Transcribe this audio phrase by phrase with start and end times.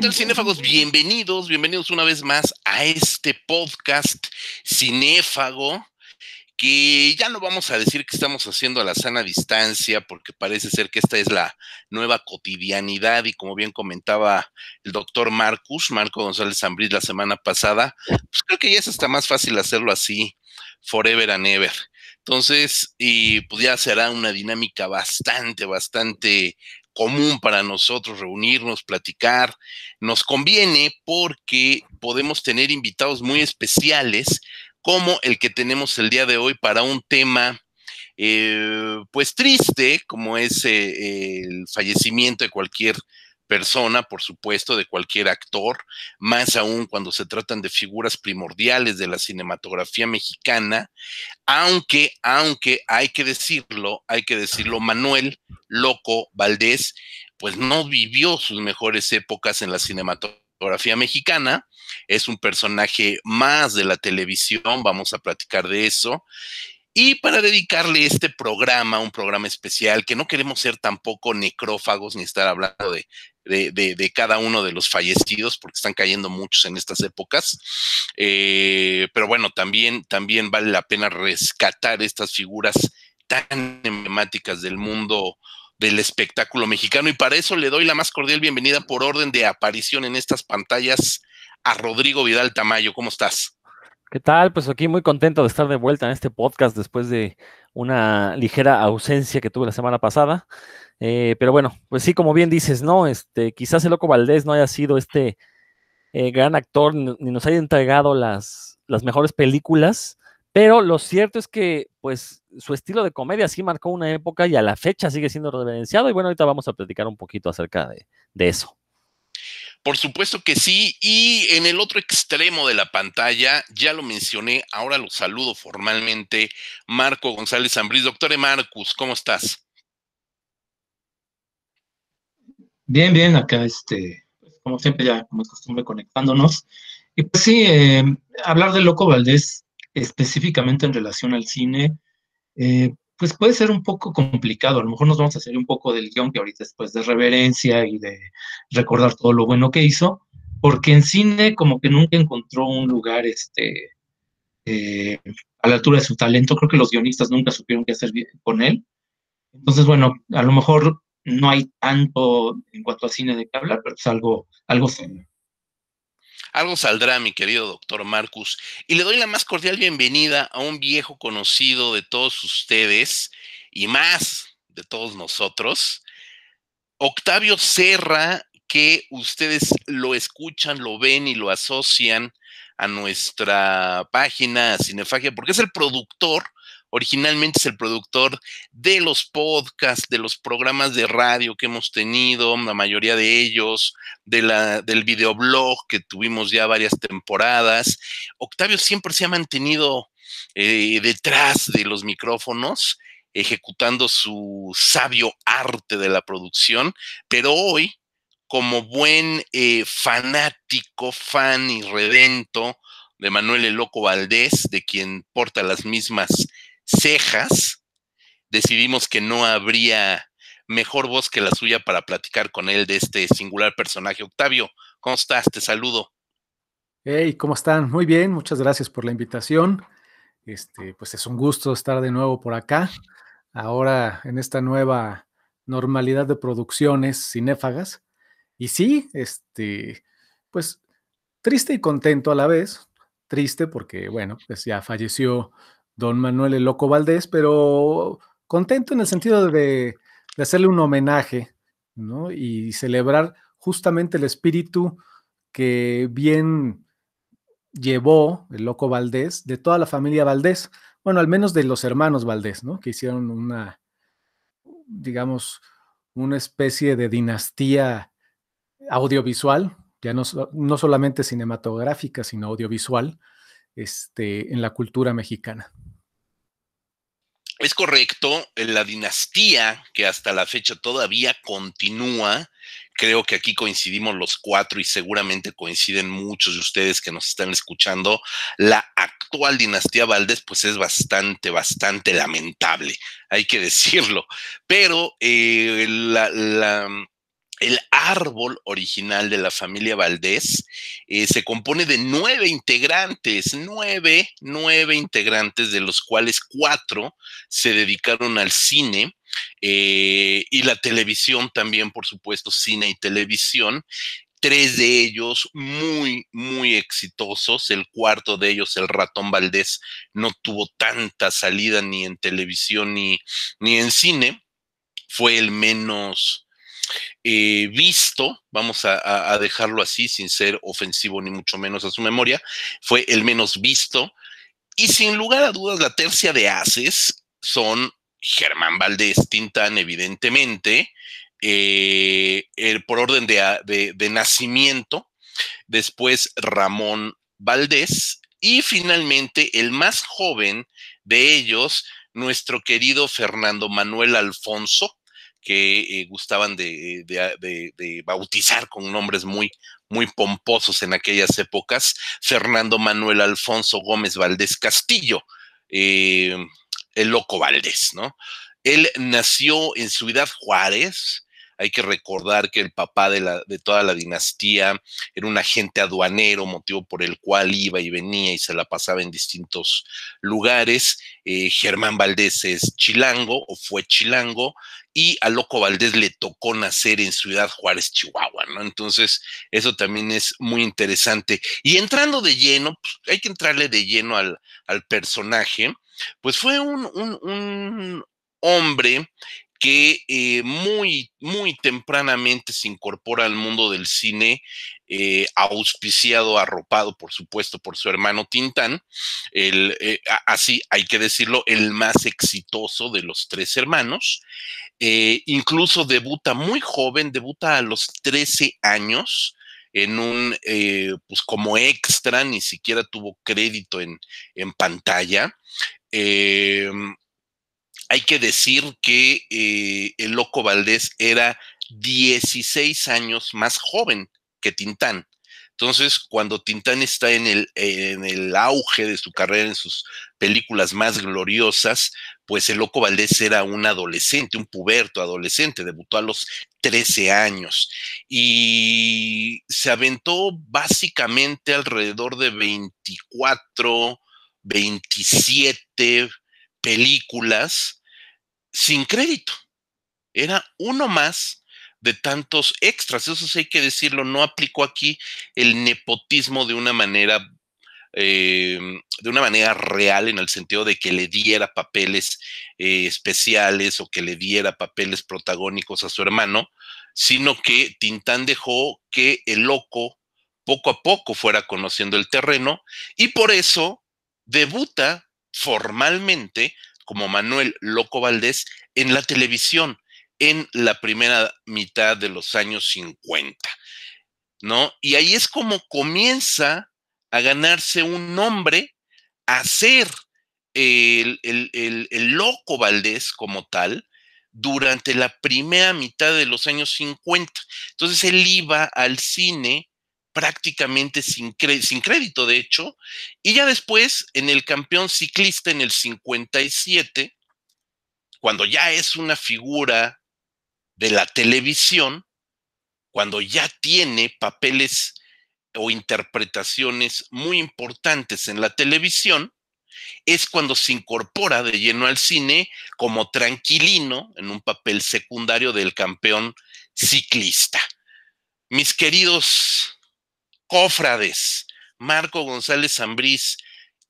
[0.00, 0.60] ¿Qué cinéfagos?
[0.60, 4.28] Bienvenidos, bienvenidos una vez más a este podcast
[4.64, 5.84] cinéfago
[6.56, 10.70] que ya no vamos a decir que estamos haciendo a la sana distancia, porque parece
[10.70, 11.56] ser que esta es la
[11.90, 14.52] nueva cotidianidad y como bien comentaba
[14.84, 19.08] el doctor Marcus, Marco González Zambriz la semana pasada, pues creo que ya es hasta
[19.08, 20.36] más fácil hacerlo así,
[20.80, 21.72] forever and ever.
[22.18, 26.56] Entonces, y pues ya será una dinámica bastante, bastante
[26.98, 29.54] común para nosotros reunirnos, platicar.
[30.00, 34.40] Nos conviene porque podemos tener invitados muy especiales
[34.82, 37.60] como el que tenemos el día de hoy para un tema
[38.16, 42.96] eh, pues triste, como es eh, el fallecimiento de cualquier
[43.48, 45.78] persona, por supuesto, de cualquier actor,
[46.18, 50.90] más aún cuando se tratan de figuras primordiales de la cinematografía mexicana,
[51.46, 56.94] aunque, aunque hay que decirlo, hay que decirlo, Manuel Loco Valdés,
[57.38, 61.66] pues no vivió sus mejores épocas en la cinematografía mexicana,
[62.06, 66.24] es un personaje más de la televisión, vamos a platicar de eso.
[67.00, 72.24] Y para dedicarle este programa, un programa especial, que no queremos ser tampoco necrófagos ni
[72.24, 73.06] estar hablando de,
[73.48, 77.58] de, cada uno de los fallecidos, porque están cayendo muchos en estas épocas.
[78.16, 82.74] Eh, pero bueno, también, también vale la pena rescatar estas figuras
[83.26, 85.36] tan emblemáticas del mundo
[85.78, 89.46] del espectáculo mexicano y para eso le doy la más cordial bienvenida por orden de
[89.46, 91.22] aparición en estas pantallas
[91.62, 92.92] a Rodrigo Vidal Tamayo.
[92.92, 93.57] ¿Cómo estás?
[94.10, 94.54] ¿Qué tal?
[94.54, 97.36] Pues aquí muy contento de estar de vuelta en este podcast después de
[97.74, 100.46] una ligera ausencia que tuve la semana pasada.
[100.98, 103.06] Eh, pero bueno, pues sí, como bien dices, ¿no?
[103.06, 105.36] Este, quizás el Loco Valdés no haya sido este
[106.14, 110.18] eh, gran actor ni nos haya entregado las, las mejores películas,
[110.52, 114.56] pero lo cierto es que, pues, su estilo de comedia sí marcó una época y
[114.56, 116.08] a la fecha sigue siendo reverenciado.
[116.10, 118.78] Y bueno, ahorita vamos a platicar un poquito acerca de, de eso.
[119.82, 120.96] Por supuesto que sí.
[121.00, 126.50] Y en el otro extremo de la pantalla, ya lo mencioné, ahora lo saludo formalmente,
[126.86, 128.04] Marco González Zambriz.
[128.04, 129.64] Doctor Marcus, ¿cómo estás?
[132.86, 136.66] Bien, bien, acá este, pues, como siempre ya como es costumbre conectándonos.
[137.14, 138.04] Y pues sí, eh,
[138.44, 141.98] hablar de Loco Valdés específicamente en relación al cine,
[142.56, 144.78] eh, pues puede ser un poco complicado.
[144.78, 147.02] A lo mejor nos vamos a hacer un poco del guion que ahorita después de
[147.02, 148.18] reverencia y de
[148.70, 150.22] recordar todo lo bueno que hizo,
[150.60, 153.90] porque en cine como que nunca encontró un lugar este,
[154.64, 155.18] eh,
[155.62, 156.56] a la altura de su talento.
[156.56, 158.12] Creo que los guionistas nunca supieron qué hacer
[158.42, 158.84] con él.
[159.52, 163.80] Entonces, bueno, a lo mejor no hay tanto en cuanto a cine de que hablar,
[163.82, 165.27] pero es algo, algo serio.
[166.58, 168.58] Algo saldrá, mi querido doctor Marcus.
[168.88, 173.30] Y le doy la más cordial bienvenida a un viejo conocido de todos ustedes
[173.70, 176.02] y más de todos nosotros,
[176.96, 182.34] Octavio Serra, que ustedes lo escuchan, lo ven y lo asocian
[182.76, 186.42] a nuestra página Cinefagia, porque es el productor
[186.90, 188.38] originalmente es el productor
[188.72, 193.94] de los podcasts, de los programas de radio que hemos tenido, la mayoría de ellos,
[194.24, 197.98] del videoblog que tuvimos ya varias temporadas.
[198.38, 200.08] Octavio siempre se ha mantenido
[200.54, 202.98] eh, detrás de los micrófonos,
[203.34, 206.94] ejecutando su sabio arte de la producción,
[207.28, 207.94] pero hoy,
[208.46, 212.78] como buen eh, fanático, fan y redento
[213.18, 216.28] de Manuel el Loco Valdés, de quien porta las mismas
[216.88, 217.84] cejas,
[218.50, 220.24] decidimos que no habría
[220.66, 224.22] mejor voz que la suya para platicar con él de este singular personaje.
[224.22, 225.44] Octavio, ¿cómo estás?
[225.52, 226.10] Te saludo.
[227.04, 227.90] Hey, ¿cómo están?
[227.90, 229.84] Muy bien, muchas gracias por la invitación.
[230.44, 232.90] Este, pues es un gusto estar de nuevo por acá,
[233.52, 235.26] ahora en esta nueva
[235.66, 238.02] normalidad de producciones cinéfagas.
[238.56, 240.04] Y sí, este,
[240.50, 240.80] pues
[241.42, 242.88] triste y contento a la vez.
[243.26, 245.52] Triste porque, bueno, pues ya falleció
[245.98, 249.96] don Manuel el Loco Valdés, pero contento en el sentido de,
[250.38, 251.54] hacerle un homenaje,
[251.96, 252.30] ¿no?
[252.30, 254.96] Y celebrar justamente el espíritu
[255.50, 256.86] que bien
[257.72, 260.70] llevó el Loco Valdés de toda la familia Valdés,
[261.02, 262.78] bueno, al menos de los hermanos Valdés, ¿no?
[262.78, 263.80] Que hicieron una,
[264.86, 265.60] digamos,
[266.14, 268.12] una especie de dinastía
[268.88, 270.22] audiovisual, ya no,
[270.52, 273.18] no solamente cinematográfica, sino audiovisual,
[273.74, 275.72] este, en la cultura mexicana.
[277.58, 282.48] Es correcto, la dinastía que hasta la fecha todavía continúa,
[282.94, 287.50] creo que aquí coincidimos los cuatro y seguramente coinciden muchos de ustedes que nos están
[287.50, 288.20] escuchando,
[288.58, 292.96] la actual dinastía Valdés pues es bastante, bastante lamentable,
[293.28, 294.24] hay que decirlo,
[294.68, 296.88] pero eh, la,
[297.60, 300.64] el árbol original de la familia Valdés
[301.06, 307.14] eh, se compone de nueve integrantes, nueve, nueve integrantes, de los cuales cuatro
[307.48, 309.16] se dedicaron al cine
[309.60, 313.82] eh, y la televisión también, por supuesto, cine y televisión.
[314.40, 317.70] Tres de ellos muy, muy exitosos.
[317.70, 319.80] El cuarto de ellos, el ratón Valdés,
[320.14, 323.18] no tuvo tanta salida ni en televisión ni,
[323.58, 324.44] ni en cine.
[325.08, 326.47] Fue el menos,
[327.24, 332.40] eh, visto, vamos a, dejarlo así, sin ser ofensivo ni mucho menos a su memoria,
[332.82, 334.12] fue el menos visto.
[334.76, 337.90] Y sin lugar a dudas, la tercia de haces son
[338.20, 340.92] Germán Valdés Tintán, evidentemente,
[341.42, 342.44] eh,
[342.86, 345.08] por orden de, de nacimiento,
[345.66, 350.66] después Ramón Valdés y finalmente el más joven
[351.04, 354.97] de ellos, nuestro querido Fernando Manuel Alfonso,
[355.48, 359.50] que eh, gustaban de, bautizar con nombres muy,
[359.88, 365.22] muy pomposos en aquellas épocas, Fernando Manuel Alfonso Gómez Valdés Castillo,
[365.70, 366.36] eh,
[366.94, 368.14] el loco Valdés, ¿no?
[368.62, 371.24] Él nació en Ciudad Juárez,
[371.56, 374.80] hay que recordar que el papá de, toda la dinastía
[375.14, 379.02] era un agente aduanero, motivo por el cual iba y venía y se la pasaba
[379.02, 379.84] en distintos
[380.20, 380.98] lugares.
[381.24, 384.54] Eh, Germán Valdés es chilango o fue chilango
[384.98, 388.62] y a Loco Valdés le tocó nacer en Ciudad Juárez, Chihuahua, ¿no?
[388.62, 389.22] Entonces,
[389.52, 391.40] eso también es muy interesante.
[391.62, 395.72] Y entrando de lleno, pues, hay que entrarle de lleno al, al personaje,
[396.20, 398.04] pues fue un, un, un
[398.40, 399.08] hombre
[399.58, 404.42] que eh, muy, muy tempranamente se incorpora al mundo del cine,
[404.86, 408.80] eh, auspiciado, arropado, por supuesto, por su hermano Tintán,
[409.32, 414.22] el, eh, así hay que decirlo, el más exitoso de los tres hermanos.
[414.80, 419.34] incluso debuta muy joven, debuta a los 13 años
[419.72, 420.36] en un,
[421.08, 423.98] pues como extra, ni siquiera tuvo crédito en,
[424.36, 425.34] en pantalla
[427.88, 431.38] hay que decir que eh, el Loco Valdés era
[431.70, 435.06] 16 años más joven que Tintán.
[435.60, 439.84] Entonces, cuando Tintán está en el, en el auge de su carrera, en sus
[440.16, 441.90] películas más gloriosas,
[442.26, 446.28] pues el Loco Valdés era un adolescente, un puberto adolescente, debutó a los
[446.60, 447.70] 13 años
[448.08, 454.00] y se aventó básicamente alrededor de 24,
[454.42, 456.08] 27
[456.60, 457.82] películas
[458.52, 459.32] sin crédito.
[460.12, 461.44] Era uno más
[461.80, 463.08] de tantos extras.
[463.08, 464.98] Eso sí hay que decirlo, no aplicó aquí
[465.34, 467.20] el nepotismo de una manera,
[467.92, 472.18] em, de una manera real, en el sentido de que le diera papeles
[472.58, 476.48] eh, especiales o que le diera papeles protagónicos a su hermano,
[476.94, 479.98] sino que Tintán dejó que el loco
[480.44, 482.62] poco a poco fuera conociendo el terreno
[482.96, 483.84] y por eso
[484.24, 486.54] debuta formalmente
[486.84, 489.78] como Manuel Loco Valdés en la televisión
[490.18, 493.36] en la primera mitad de los años 50,
[494.42, 494.72] ¿no?
[494.80, 496.70] Y ahí es como comienza
[497.10, 498.74] a ganarse un nombre,
[499.26, 499.88] a ser
[500.54, 503.86] el, el, Loco Valdés como tal,
[504.32, 507.32] durante la primera mitad de los años 50.
[507.72, 509.68] Entonces él iba al cine
[510.18, 512.76] prácticamente sin, crédito, de hecho,
[513.22, 517.16] y ya después en el campeón ciclista en el 57,
[518.18, 520.00] cuando ya es una figura
[520.74, 522.04] de la televisión,
[522.90, 524.94] cuando ya tiene papeles
[525.54, 529.32] o interpretaciones muy importantes en la televisión,
[530.04, 535.74] es cuando se incorpora de lleno al cine como tranquilino en un papel secundario del
[535.74, 536.34] campeón
[536.74, 537.60] ciclista.
[538.48, 539.77] Mis queridos
[540.48, 541.46] Cofrades,
[541.78, 543.36] Marco González Zambriz,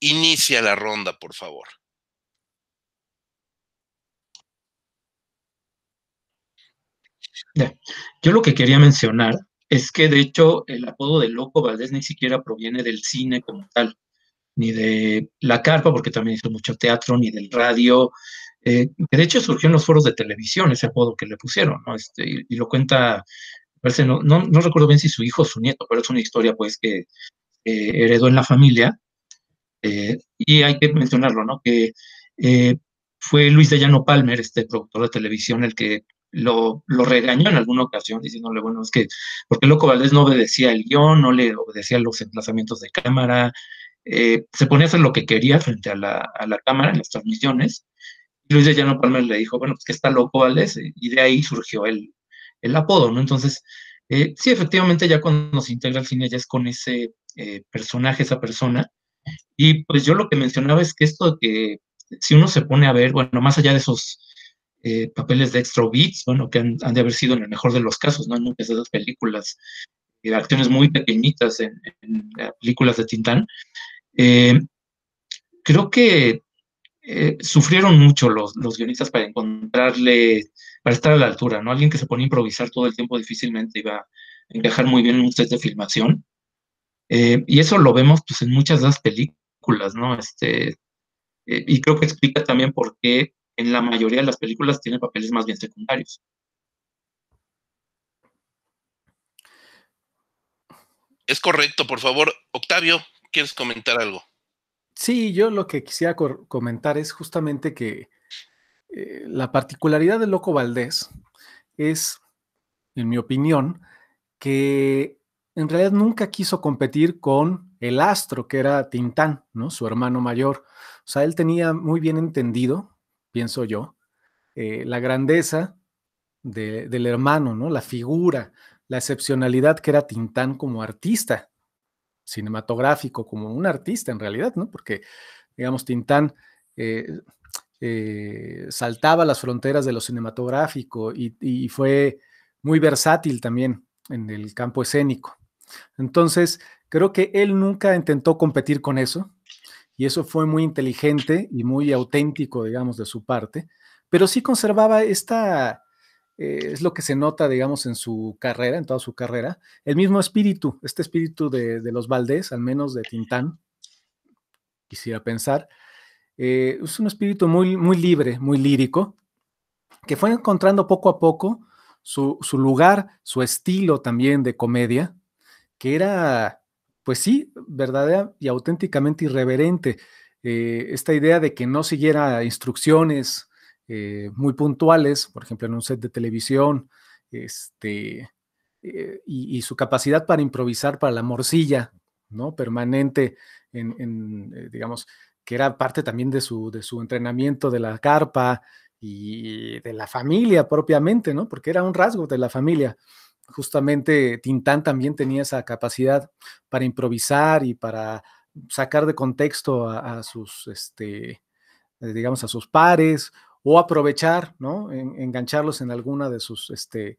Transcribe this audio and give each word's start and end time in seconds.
inicia 0.01 0.61
la 0.61 0.75
ronda, 0.75 1.19
por 1.19 1.35
favor. 1.35 1.69
Yo 8.23 8.33
lo 8.33 8.43
que 8.43 8.55
quería 8.55 8.79
mencionar 8.79 9.35
es 9.69 9.91
que 9.93 10.09
de 10.09 10.21
hecho 10.21 10.65
el 10.67 10.87
apodo 10.89 11.21
de 11.21 11.29
Loco 11.29 11.63
Valdés 11.63 11.93
ni 11.93 12.03
siquiera 12.03 12.43
proviene 12.43 12.83
del 12.83 13.03
cine 13.03 13.41
como 13.41 13.69
tal, 13.73 13.97
ni 14.57 14.73
de 14.73 15.31
la 15.41 15.63
carpa, 15.63 15.93
porque 15.93 16.11
también 16.11 16.37
hizo 16.37 16.51
mucho 16.51 16.75
teatro, 16.77 17.17
ni 17.17 17.31
del 17.31 17.51
radio, 17.51 18.11
eh, 18.65 18.89
de 18.97 19.23
hecho 19.23 19.41
surgió 19.41 19.69
en 19.69 19.75
los 19.75 19.85
foros 19.85 20.05
de 20.05 20.13
televisión 20.13 20.73
ese 20.73 20.87
apodo 20.87 21.17
que 21.17 21.27
le 21.27 21.37
pusieron, 21.37 21.83
¿no? 21.87 21.95
Este, 21.95 22.45
y, 22.49 22.57
lo 22.57 22.69
cuenta 22.69 23.25
no, 24.07 24.21
no, 24.23 24.61
recuerdo 24.61 24.89
bien 24.89 24.99
si 24.99 25.09
su 25.09 25.23
hijo 25.23 25.43
o 25.43 25.45
su 25.45 25.61
nieto, 25.61 25.87
pero 25.89 26.01
es 26.01 26.11
una 26.11 26.21
historia 26.21 26.55
pues 26.55 26.79
que 26.79 27.05
heredó 27.65 28.29
en 28.29 28.35
la 28.35 28.45
familia. 28.45 28.99
Eh, 29.83 30.19
y 30.39 30.63
hay 30.63 30.79
que 30.79 30.93
mencionarlo, 30.93 31.45
¿no? 31.45 31.61
Que 31.63 31.93
eh, 32.39 32.77
fue 33.19 33.51
Luis 33.51 33.71
de 33.71 33.79
Llano 33.79 34.05
Palmer, 34.05 34.41
este 34.41 34.67
productor 34.67 35.03
de 35.03 35.09
televisión, 35.09 35.65
el 35.65 35.75
que 35.75 36.05
lo, 36.31 36.85
lo, 36.87 37.05
regañó 37.05 37.51
en 37.51 37.57
alguna 37.57 37.85
ocasión, 37.85 38.21
diciéndole, 38.21 38.61
bueno, 38.61 38.83
es 38.83 38.91
que, 38.91 39.07
porque 39.49 39.67
Loco 39.67 39.87
Valdés 39.87 40.13
no 40.13 40.23
obedecía 40.25 40.73
el 40.73 40.85
guion, 40.85 41.23
no 41.23 41.33
le 41.33 41.55
obedecía 41.57 41.99
los 41.99 42.21
emplazamientos 42.21 42.81
de 42.81 42.91
cámara, 42.91 43.53
eh, 44.05 44.45
se 44.53 44.67
ponía 44.67 44.87
a 44.87 44.89
hacer 44.89 45.01
lo 45.01 45.13
que 45.13 45.27
quería 45.27 45.61
frente 45.61 45.91
a 45.91 45.97
la, 45.97 46.29
a 46.35 46.47
la 46.47 46.59
cámara 46.59 46.91
en 46.91 46.99
las 46.99 47.11
transmisiones. 47.11 47.87
Luis 48.49 48.67
de 48.67 48.75
Llano 48.75 49.01
Palmer 49.01 49.25
le 49.25 49.39
dijo, 49.39 49.59
bueno, 49.59 49.75
pues 49.75 49.85
que 49.85 49.93
está 49.93 50.11
loco 50.11 50.41
Valdés, 50.41 50.79
y 50.79 51.09
de 51.11 51.21
ahí 51.21 51.43
surgió 51.43 51.87
el, 51.87 52.15
el 52.63 52.77
apodo, 52.77 53.11
¿no? 53.11 53.21
Entonces, 53.21 53.63
eh, 54.09 54.35
sí, 54.37 54.51
efectivamente, 54.51 55.07
ya 55.09 55.21
cuando 55.21 55.61
se 55.61 55.73
integra 55.73 56.01
al 56.01 56.07
cine 56.07 56.29
ya 56.29 56.37
es 56.37 56.47
con 56.47 56.67
ese 56.67 57.13
eh, 57.37 57.63
personaje, 57.71 58.23
esa 58.23 58.41
persona. 58.41 58.91
Y 59.57 59.85
pues 59.85 60.05
yo 60.05 60.15
lo 60.15 60.29
que 60.29 60.37
mencionaba 60.37 60.81
es 60.83 60.95
que 60.95 61.05
esto 61.05 61.33
de 61.33 61.37
que 61.41 61.77
si 62.21 62.35
uno 62.35 62.49
se 62.49 62.63
pone 62.63 62.87
a 62.87 62.93
ver, 62.93 63.13
bueno, 63.13 63.41
más 63.41 63.59
allá 63.59 63.73
de 63.73 63.79
esos 63.79 64.19
eh, 64.83 65.11
papeles 65.15 65.53
de 65.53 65.61
extra 65.61 65.85
beats, 65.93 66.23
bueno, 66.27 66.49
que 66.49 66.61
han, 66.61 66.77
de 66.77 67.01
haber 67.01 67.13
sido 67.13 67.35
en 67.35 67.43
el 67.43 67.49
mejor 67.49 67.73
de 67.73 67.81
los 67.81 67.99
casos, 67.99 68.29
¿no? 68.29 68.37
En 68.37 68.45
muchas 68.45 68.69
de 68.69 68.75
esas 68.75 68.89
películas, 68.89 69.59
de 70.23 70.35
acciones 70.35 70.69
muy 70.69 70.91
pequeñitas 70.91 71.61
en, 71.61 71.81
películas 72.61 72.97
de 72.97 73.05
Tintán, 73.05 73.47
creo 75.65 75.91
que 75.91 76.43
sufrieron 77.41 77.99
mucho 77.99 78.29
los, 78.29 78.55
los 78.57 78.77
guionistas 78.77 79.11
para 79.11 79.25
encontrarle 79.25 80.51
para 80.83 80.95
estar 80.95 81.13
a 81.13 81.17
la 81.17 81.27
altura, 81.27 81.63
¿no? 81.63 81.71
Alguien 81.71 81.91
que 81.91 81.99
se 81.99 82.07
pone 82.07 82.23
a 82.23 82.27
improvisar 82.27 82.71
todo 82.71 82.87
el 82.87 82.95
tiempo 82.95 83.19
difícilmente 83.19 83.81
iba 83.81 83.97
a 83.97 84.07
encajar 84.49 84.87
muy 84.87 85.03
bien 85.03 85.17
en 85.17 85.23
un 85.23 85.33
set 85.33 85.49
de 85.49 85.59
filmación. 85.59 86.25
Eh, 87.09 87.45
y 87.47 87.61
eso 87.61 87.79
lo 87.79 87.93
vemos 87.93 88.21
pues 88.27 88.43
en 88.43 88.51
muchas 88.51 88.81
de 88.81 88.87
las 88.87 89.01
películas, 89.01 89.95
¿no? 89.95 90.19
Este, 90.19 90.69
eh, 90.69 91.65
y 91.67 91.81
creo 91.81 91.99
que 91.99 92.07
explica 92.07 92.45
también 92.45 92.73
por 92.73 92.97
qué 93.01 93.35
en 93.57 93.73
la 93.73 93.83
mayoría 93.83 94.21
de 94.21 94.27
las 94.27 94.37
películas 94.37 94.81
tiene 94.81 94.99
papeles 94.99 95.31
más 95.33 95.47
bien 95.47 95.59
secundarios. 95.59 96.21
Es 101.27 101.41
correcto, 101.41 101.87
por 101.87 102.01
favor. 102.01 102.33
Octavio, 102.53 103.05
¿quieres 103.33 103.53
comentar 103.53 104.01
algo? 104.01 104.23
Sí, 105.01 105.33
yo 105.33 105.49
lo 105.51 105.69
que 105.69 105.85
quisiera 105.85 106.17
comentar 106.17 106.99
es 106.99 107.13
justamente 107.13 107.73
que 107.73 108.11
eh, 108.89 109.23
la 109.29 109.53
particularidad 109.53 110.19
de 110.19 110.27
Loco 110.27 110.53
Valdés 110.53 111.11
es, 111.77 112.21
en 112.97 113.09
mi 113.09 113.17
opinión, 113.17 113.81
que 114.41 115.21
en 115.55 115.69
realidad 115.69 115.93
nunca 115.93 116.33
quiso 116.33 116.61
competir 116.61 117.21
con 117.21 117.77
el 117.79 118.01
astro, 118.01 118.49
que 118.49 118.59
era 118.59 118.91
Tintán, 118.91 119.45
¿no? 119.53 119.71
Su 119.71 119.87
hermano 119.87 120.21
mayor. 120.21 120.65
O 120.67 121.07
sea, 121.07 121.23
él 121.23 121.37
tenía 121.37 121.73
muy 121.73 122.01
bien 122.01 122.17
entendido, 122.19 122.99
pienso 123.31 123.63
yo, 123.63 123.97
eh, 124.57 124.85
la 124.85 124.99
grandeza 124.99 125.79
del 126.43 127.07
hermano, 127.07 127.55
¿no? 127.55 127.71
La 127.71 127.83
figura, 127.83 128.51
la 128.89 128.97
excepcionalidad 128.99 129.79
que 129.79 129.93
era 129.93 130.09
Tintán 130.09 130.59
como 130.59 130.83
artista 130.83 131.51
cinematográfico, 132.29 133.27
como 133.27 133.53
un 133.53 133.67
artista 133.67 134.13
en 134.13 134.21
realidad, 134.21 134.55
¿no? 134.55 134.71
Porque, 134.71 135.01
digamos, 135.57 135.85
Tintán 135.85 136.35
eh, 136.77 137.21
eh, 137.81 138.67
saltaba 138.69 139.25
las 139.25 139.41
fronteras 139.41 139.85
de 139.87 139.93
lo 139.93 140.01
cinematográfico 140.01 141.13
y, 141.15 141.69
fue 141.69 142.19
muy 142.63 142.79
versátil 142.79 143.41
también 143.41 143.87
en 144.11 144.29
el 144.29 144.53
campo 144.53 144.83
escénico. 144.83 145.39
Entonces, 145.97 146.61
creo 146.89 147.13
que 147.13 147.31
él 147.35 147.59
nunca 147.59 147.95
intentó 147.95 148.37
competir 148.37 148.83
con 148.83 148.99
eso 148.99 149.33
y 149.97 150.05
eso 150.05 150.25
fue 150.25 150.45
muy 150.45 150.65
inteligente 150.65 151.49
y 151.51 151.65
muy 151.65 151.93
auténtico, 151.93 152.65
digamos, 152.65 152.99
de 152.99 153.07
su 153.07 153.25
parte, 153.25 153.69
pero 154.11 154.27
sí 154.27 154.43
conservaba 154.43 155.03
esta, 155.03 155.83
eh, 156.39 156.71
es 156.73 156.81
lo 156.81 156.95
que 156.95 157.03
se 157.03 157.17
nota, 157.17 157.49
digamos, 157.49 157.85
en 157.87 157.95
su 157.95 158.37
carrera, 158.41 158.79
en 158.79 158.87
toda 158.87 159.01
su 159.01 159.15
carrera, 159.15 159.59
el 159.85 159.97
mismo 159.97 160.21
espíritu, 160.21 160.79
este 160.83 161.03
espíritu 161.03 161.51
de, 161.51 161.81
de 161.81 161.93
los 161.93 162.09
Valdés, 162.09 162.53
al 162.53 162.61
menos 162.61 162.95
de 162.95 163.03
Tintán, 163.03 163.59
quisiera 164.89 165.23
pensar, 165.23 165.69
eh, 166.39 166.79
es 166.83 167.01
un 167.01 167.09
espíritu 167.09 167.49
muy, 167.49 167.77
muy 167.77 167.97
libre, 167.97 168.39
muy 168.39 168.59
lírico, 168.59 169.17
que 170.07 170.17
fue 170.17 170.31
encontrando 170.31 170.87
poco 170.87 171.09
a 171.09 171.19
poco 171.19 171.67
su, 172.01 172.39
lugar, 172.53 173.19
su 173.25 173.43
estilo 173.43 174.01
también 174.01 174.45
de 174.45 174.57
comedia, 174.57 175.15
que 175.77 175.97
era, 175.97 176.63
pues 177.03 177.19
sí, 177.19 177.53
verdadera 177.67 178.33
y 178.39 178.49
auténticamente 178.49 179.25
irreverente. 179.25 179.99
Eh, 180.45 180.87
esta 180.91 181.13
idea 181.13 181.41
de 181.41 181.53
que 181.53 181.67
no 181.67 181.83
siguiera 181.83 182.45
instrucciones 182.45 183.51
eh, 183.89 184.31
muy 184.37 184.53
puntuales, 184.53 185.27
por 185.27 185.43
ejemplo, 185.43 185.67
en 185.67 185.75
un 185.75 185.83
set 185.83 186.01
de 186.01 186.11
televisión, 186.11 186.91
este, 187.31 188.31
y, 188.81 189.61
su 189.63 189.77
capacidad 189.77 190.25
para 190.25 190.41
improvisar 190.41 190.99
para 190.99 191.13
la 191.13 191.23
morcilla, 191.23 191.93
¿no? 192.31 192.55
Permanente 192.55 193.37
en 193.73 194.71
digamos, 194.71 195.07
que 195.49 195.55
era 195.55 195.79
parte 195.79 196.03
también 196.03 196.29
de 196.29 196.43
su, 196.43 196.71
de 196.71 196.83
su 196.83 197.01
entrenamiento 197.01 197.71
de 197.71 197.81
la 197.81 197.97
carpa 198.01 198.61
y 199.01 199.81
de 199.81 199.95
la 199.95 200.07
familia 200.07 200.69
propiamente, 200.69 201.33
¿no? 201.33 201.49
Porque 201.49 201.71
era 201.71 201.83
un 201.83 201.95
rasgo 201.95 202.27
de 202.27 202.37
la 202.37 202.51
familia. 202.51 202.99
Justamente 203.47 204.37
Tintán 204.43 204.83
también 204.83 205.17
tenía 205.17 205.41
esa 205.41 205.65
capacidad 205.65 206.31
para 206.69 206.85
improvisar 206.85 207.65
y 207.65 207.73
para 207.73 208.23
sacar 208.69 209.07
de 209.07 209.15
contexto 209.15 209.89
a, 209.89 210.23
sus, 210.23 210.67
este, 210.67 211.31
eh, 212.01 212.13
digamos, 212.13 212.45
a 212.45 212.49
sus 212.49 212.69
pares 212.69 213.33
o 213.63 213.79
aprovechar, 213.79 214.55
¿no? 214.59 214.93
engancharlos 214.93 215.81
en 215.81 215.91
alguna 215.91 216.31
de 216.31 216.41
sus, 216.41 216.71
este, 216.71 217.19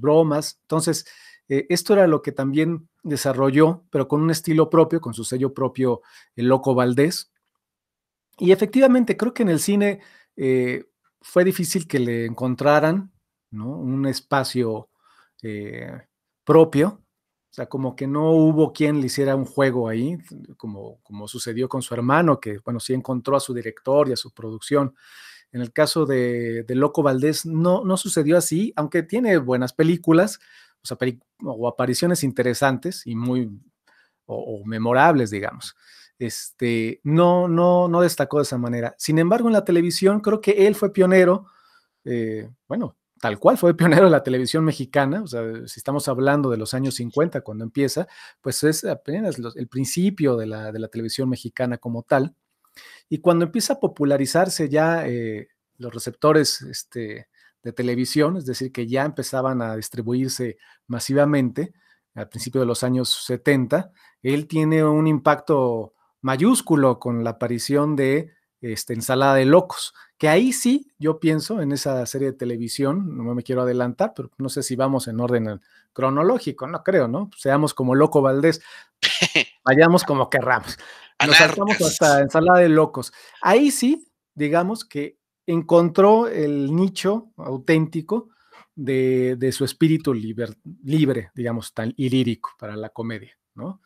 bromas. 0.00 0.58
Entonces, 0.62 1.06
eh, 1.48 1.66
esto 1.68 1.92
era 1.94 2.06
lo 2.06 2.22
que 2.22 2.32
también 2.32 2.88
desarrolló, 3.02 3.84
pero 3.90 4.08
con 4.08 4.22
un 4.22 4.30
estilo 4.30 4.70
propio, 4.70 5.00
con 5.00 5.14
su 5.14 5.24
sello 5.24 5.52
propio, 5.52 6.02
el 6.36 6.46
Loco 6.46 6.74
Valdés, 6.74 7.32
y 8.38 8.52
efectivamente, 8.52 9.16
creo 9.16 9.34
que 9.34 9.42
en 9.42 9.50
el 9.50 9.60
cine 9.60 10.00
eh, 10.36 10.84
fue 11.20 11.44
difícil 11.44 11.86
que 11.86 11.98
le 11.98 12.26
encontraran 12.26 13.12
un 13.52 14.06
espacio 14.06 14.88
eh, 15.42 16.00
propio. 16.44 17.02
O 17.50 17.54
sea, 17.54 17.66
como 17.66 17.94
que 17.94 18.06
no 18.06 18.30
hubo 18.32 18.72
quien 18.72 19.00
le 19.00 19.06
hiciera 19.06 19.36
un 19.36 19.44
juego 19.44 19.88
ahí, 19.88 20.16
como, 20.56 21.00
como 21.02 21.28
sucedió 21.28 21.68
con 21.68 21.82
su 21.82 21.92
hermano, 21.92 22.40
que, 22.40 22.58
bueno, 22.64 22.80
sí 22.80 22.94
encontró 22.94 23.36
a 23.36 23.40
su 23.40 23.52
director 23.52 24.08
y 24.08 24.12
a 24.12 24.16
su 24.16 24.32
producción. 24.32 24.94
En 25.52 25.60
el 25.60 25.72
caso 25.72 26.06
de, 26.06 26.64
Loco 26.68 27.02
Valdés 27.02 27.46
no, 27.46 27.84
no 27.84 27.96
sucedió 27.96 28.36
así, 28.36 28.72
aunque 28.76 29.02
tiene 29.02 29.36
buenas 29.38 29.72
películas 29.72 30.40
o, 31.44 31.68
apariciones 31.68 32.24
interesantes 32.24 33.06
y 33.06 33.14
muy 33.14 33.50
o 34.26 34.64
memorables, 34.64 35.30
digamos 35.30 35.76
este, 36.22 37.00
no, 37.02 37.48
no, 37.48 37.88
no 37.88 38.00
destacó 38.00 38.38
de 38.38 38.44
esa 38.44 38.58
manera. 38.58 38.94
Sin 38.96 39.18
embargo, 39.18 39.48
en 39.48 39.54
la 39.54 39.64
televisión 39.64 40.20
creo 40.20 40.40
que 40.40 40.66
él 40.66 40.74
fue 40.76 40.92
pionero, 40.92 41.46
eh, 42.04 42.48
bueno, 42.68 42.96
tal 43.20 43.38
cual 43.38 43.58
fue 43.58 43.74
pionero 43.76 44.06
en 44.06 44.12
la 44.12 44.22
televisión 44.22 44.64
mexicana, 44.64 45.22
o 45.22 45.26
sea, 45.26 45.42
si 45.66 45.80
estamos 45.80 46.06
hablando 46.08 46.50
de 46.50 46.58
los 46.58 46.74
años 46.74 46.94
50 46.96 47.40
cuando 47.40 47.64
empieza, 47.64 48.06
pues 48.40 48.62
es 48.62 48.84
apenas 48.84 49.36
el 49.56 49.68
principio 49.68 50.36
de 50.36 50.46
la, 50.46 50.70
de 50.70 50.78
la, 50.78 50.88
televisión 50.88 51.28
mexicana 51.28 51.78
como 51.78 52.02
tal. 52.04 52.36
Y 53.08 53.18
cuando 53.18 53.44
empieza 53.44 53.74
a 53.74 53.80
popularizarse 53.80 54.68
ya 54.68 55.06
eh, 55.06 55.48
los 55.78 55.92
receptores 55.92 56.62
este, 56.62 57.28
de 57.62 57.72
televisión, 57.72 58.36
es 58.36 58.46
decir, 58.46 58.72
que 58.72 58.86
ya 58.86 59.04
empezaban 59.04 59.62
a 59.62 59.76
distribuirse 59.76 60.58
masivamente 60.86 61.74
al 62.14 62.28
principio 62.28 62.60
de 62.60 62.66
los 62.66 62.82
años 62.82 63.10
70, 63.24 63.90
él 64.22 64.46
tiene 64.46 64.84
un 64.84 65.06
impacto 65.06 65.94
mayúsculo 66.20 66.98
con 66.98 67.24
la 67.24 67.30
aparición 67.30 67.96
de 67.96 68.32
este, 68.60 68.94
Ensalada 68.94 69.34
de 69.34 69.44
Locos, 69.44 69.92
que 70.18 70.28
ahí 70.28 70.52
sí, 70.52 70.92
yo 70.98 71.18
pienso 71.18 71.60
en 71.60 71.72
esa 71.72 72.06
serie 72.06 72.30
de 72.30 72.36
televisión, 72.36 73.16
no 73.16 73.34
me 73.34 73.42
quiero 73.42 73.62
adelantar, 73.62 74.12
pero 74.14 74.30
no 74.38 74.48
sé 74.48 74.62
si 74.62 74.76
vamos 74.76 75.08
en 75.08 75.18
orden 75.18 75.60
cronológico, 75.92 76.68
no 76.68 76.84
creo, 76.84 77.08
¿no? 77.08 77.28
Seamos 77.36 77.74
como 77.74 77.96
Loco 77.96 78.22
Valdés, 78.22 78.62
vayamos 79.64 80.04
como 80.04 80.30
querramos. 80.30 80.78
Nos 81.26 81.36
saltamos 81.36 81.76
hasta 81.80 82.20
Ensalada 82.20 82.60
de 82.60 82.68
Locos. 82.68 83.12
Ahí 83.40 83.70
sí, 83.70 84.08
digamos 84.34 84.84
que 84.84 85.18
encontró 85.46 86.28
el 86.28 86.74
nicho 86.74 87.32
auténtico 87.36 88.30
de, 88.74 89.36
de 89.36 89.52
su 89.52 89.64
espíritu 89.64 90.14
libre, 90.14 91.30
digamos, 91.34 91.74
tan, 91.74 91.92
y 91.96 92.08
lírico 92.08 92.50
para 92.58 92.76
la 92.76 92.90
comedia, 92.90 93.38
¿no? 93.54 93.80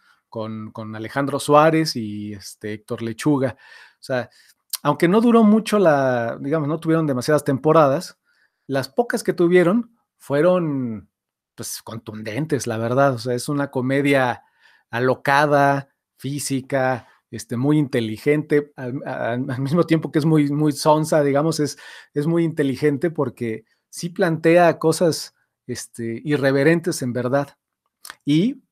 con, 0.73 0.97
Alejandro 0.97 1.41
Suárez 1.41 1.97
y 1.97 2.35
este, 2.35 2.75
Héctor 2.75 3.03
Lechuga. 3.03 3.57
O 3.95 4.03
sea, 4.03 4.29
aunque 4.83 5.09
no 5.09 5.21
duró 5.21 5.43
mucho 5.43 5.79
la, 5.79 6.37
digamos, 6.41 6.69
no 6.69 6.79
tuvieron 6.79 7.07
demasiadas 7.07 7.45
temporadas, 7.45 8.19
las 8.67 8.89
pocas 8.89 9.23
que 9.23 9.33
tuvieron 9.33 9.97
fueron, 10.19 11.09
pues, 11.55 11.83
contundentes, 11.83 12.67
la 12.67 12.79
verdad. 12.79 13.15
O 13.15 13.19
sea, 13.19 13.35
es 13.35 13.49
una 13.49 13.71
comedia 13.71 14.45
alocada, 14.91 15.89
física, 16.19 17.09
este, 17.31 17.57
muy 17.57 17.79
inteligente, 17.79 18.73
al, 18.77 19.61
mismo 19.61 19.85
tiempo 19.85 20.11
que 20.11 20.19
es 20.19 20.25
muy, 20.25 20.51
muy 20.51 20.73
sonsa, 20.73 21.23
digamos, 21.23 21.61
es, 21.61 21.79
es 22.15 22.27
muy 22.27 22.45
inteligente 22.45 23.11
porque 23.11 23.65
sí 23.89 24.11
plantea 24.11 24.79
cosas 24.79 25.35
este, 25.67 26.21
irreverentes 26.25 27.03
en 27.03 27.13
verdad. 27.13 27.57
Y 28.25 28.63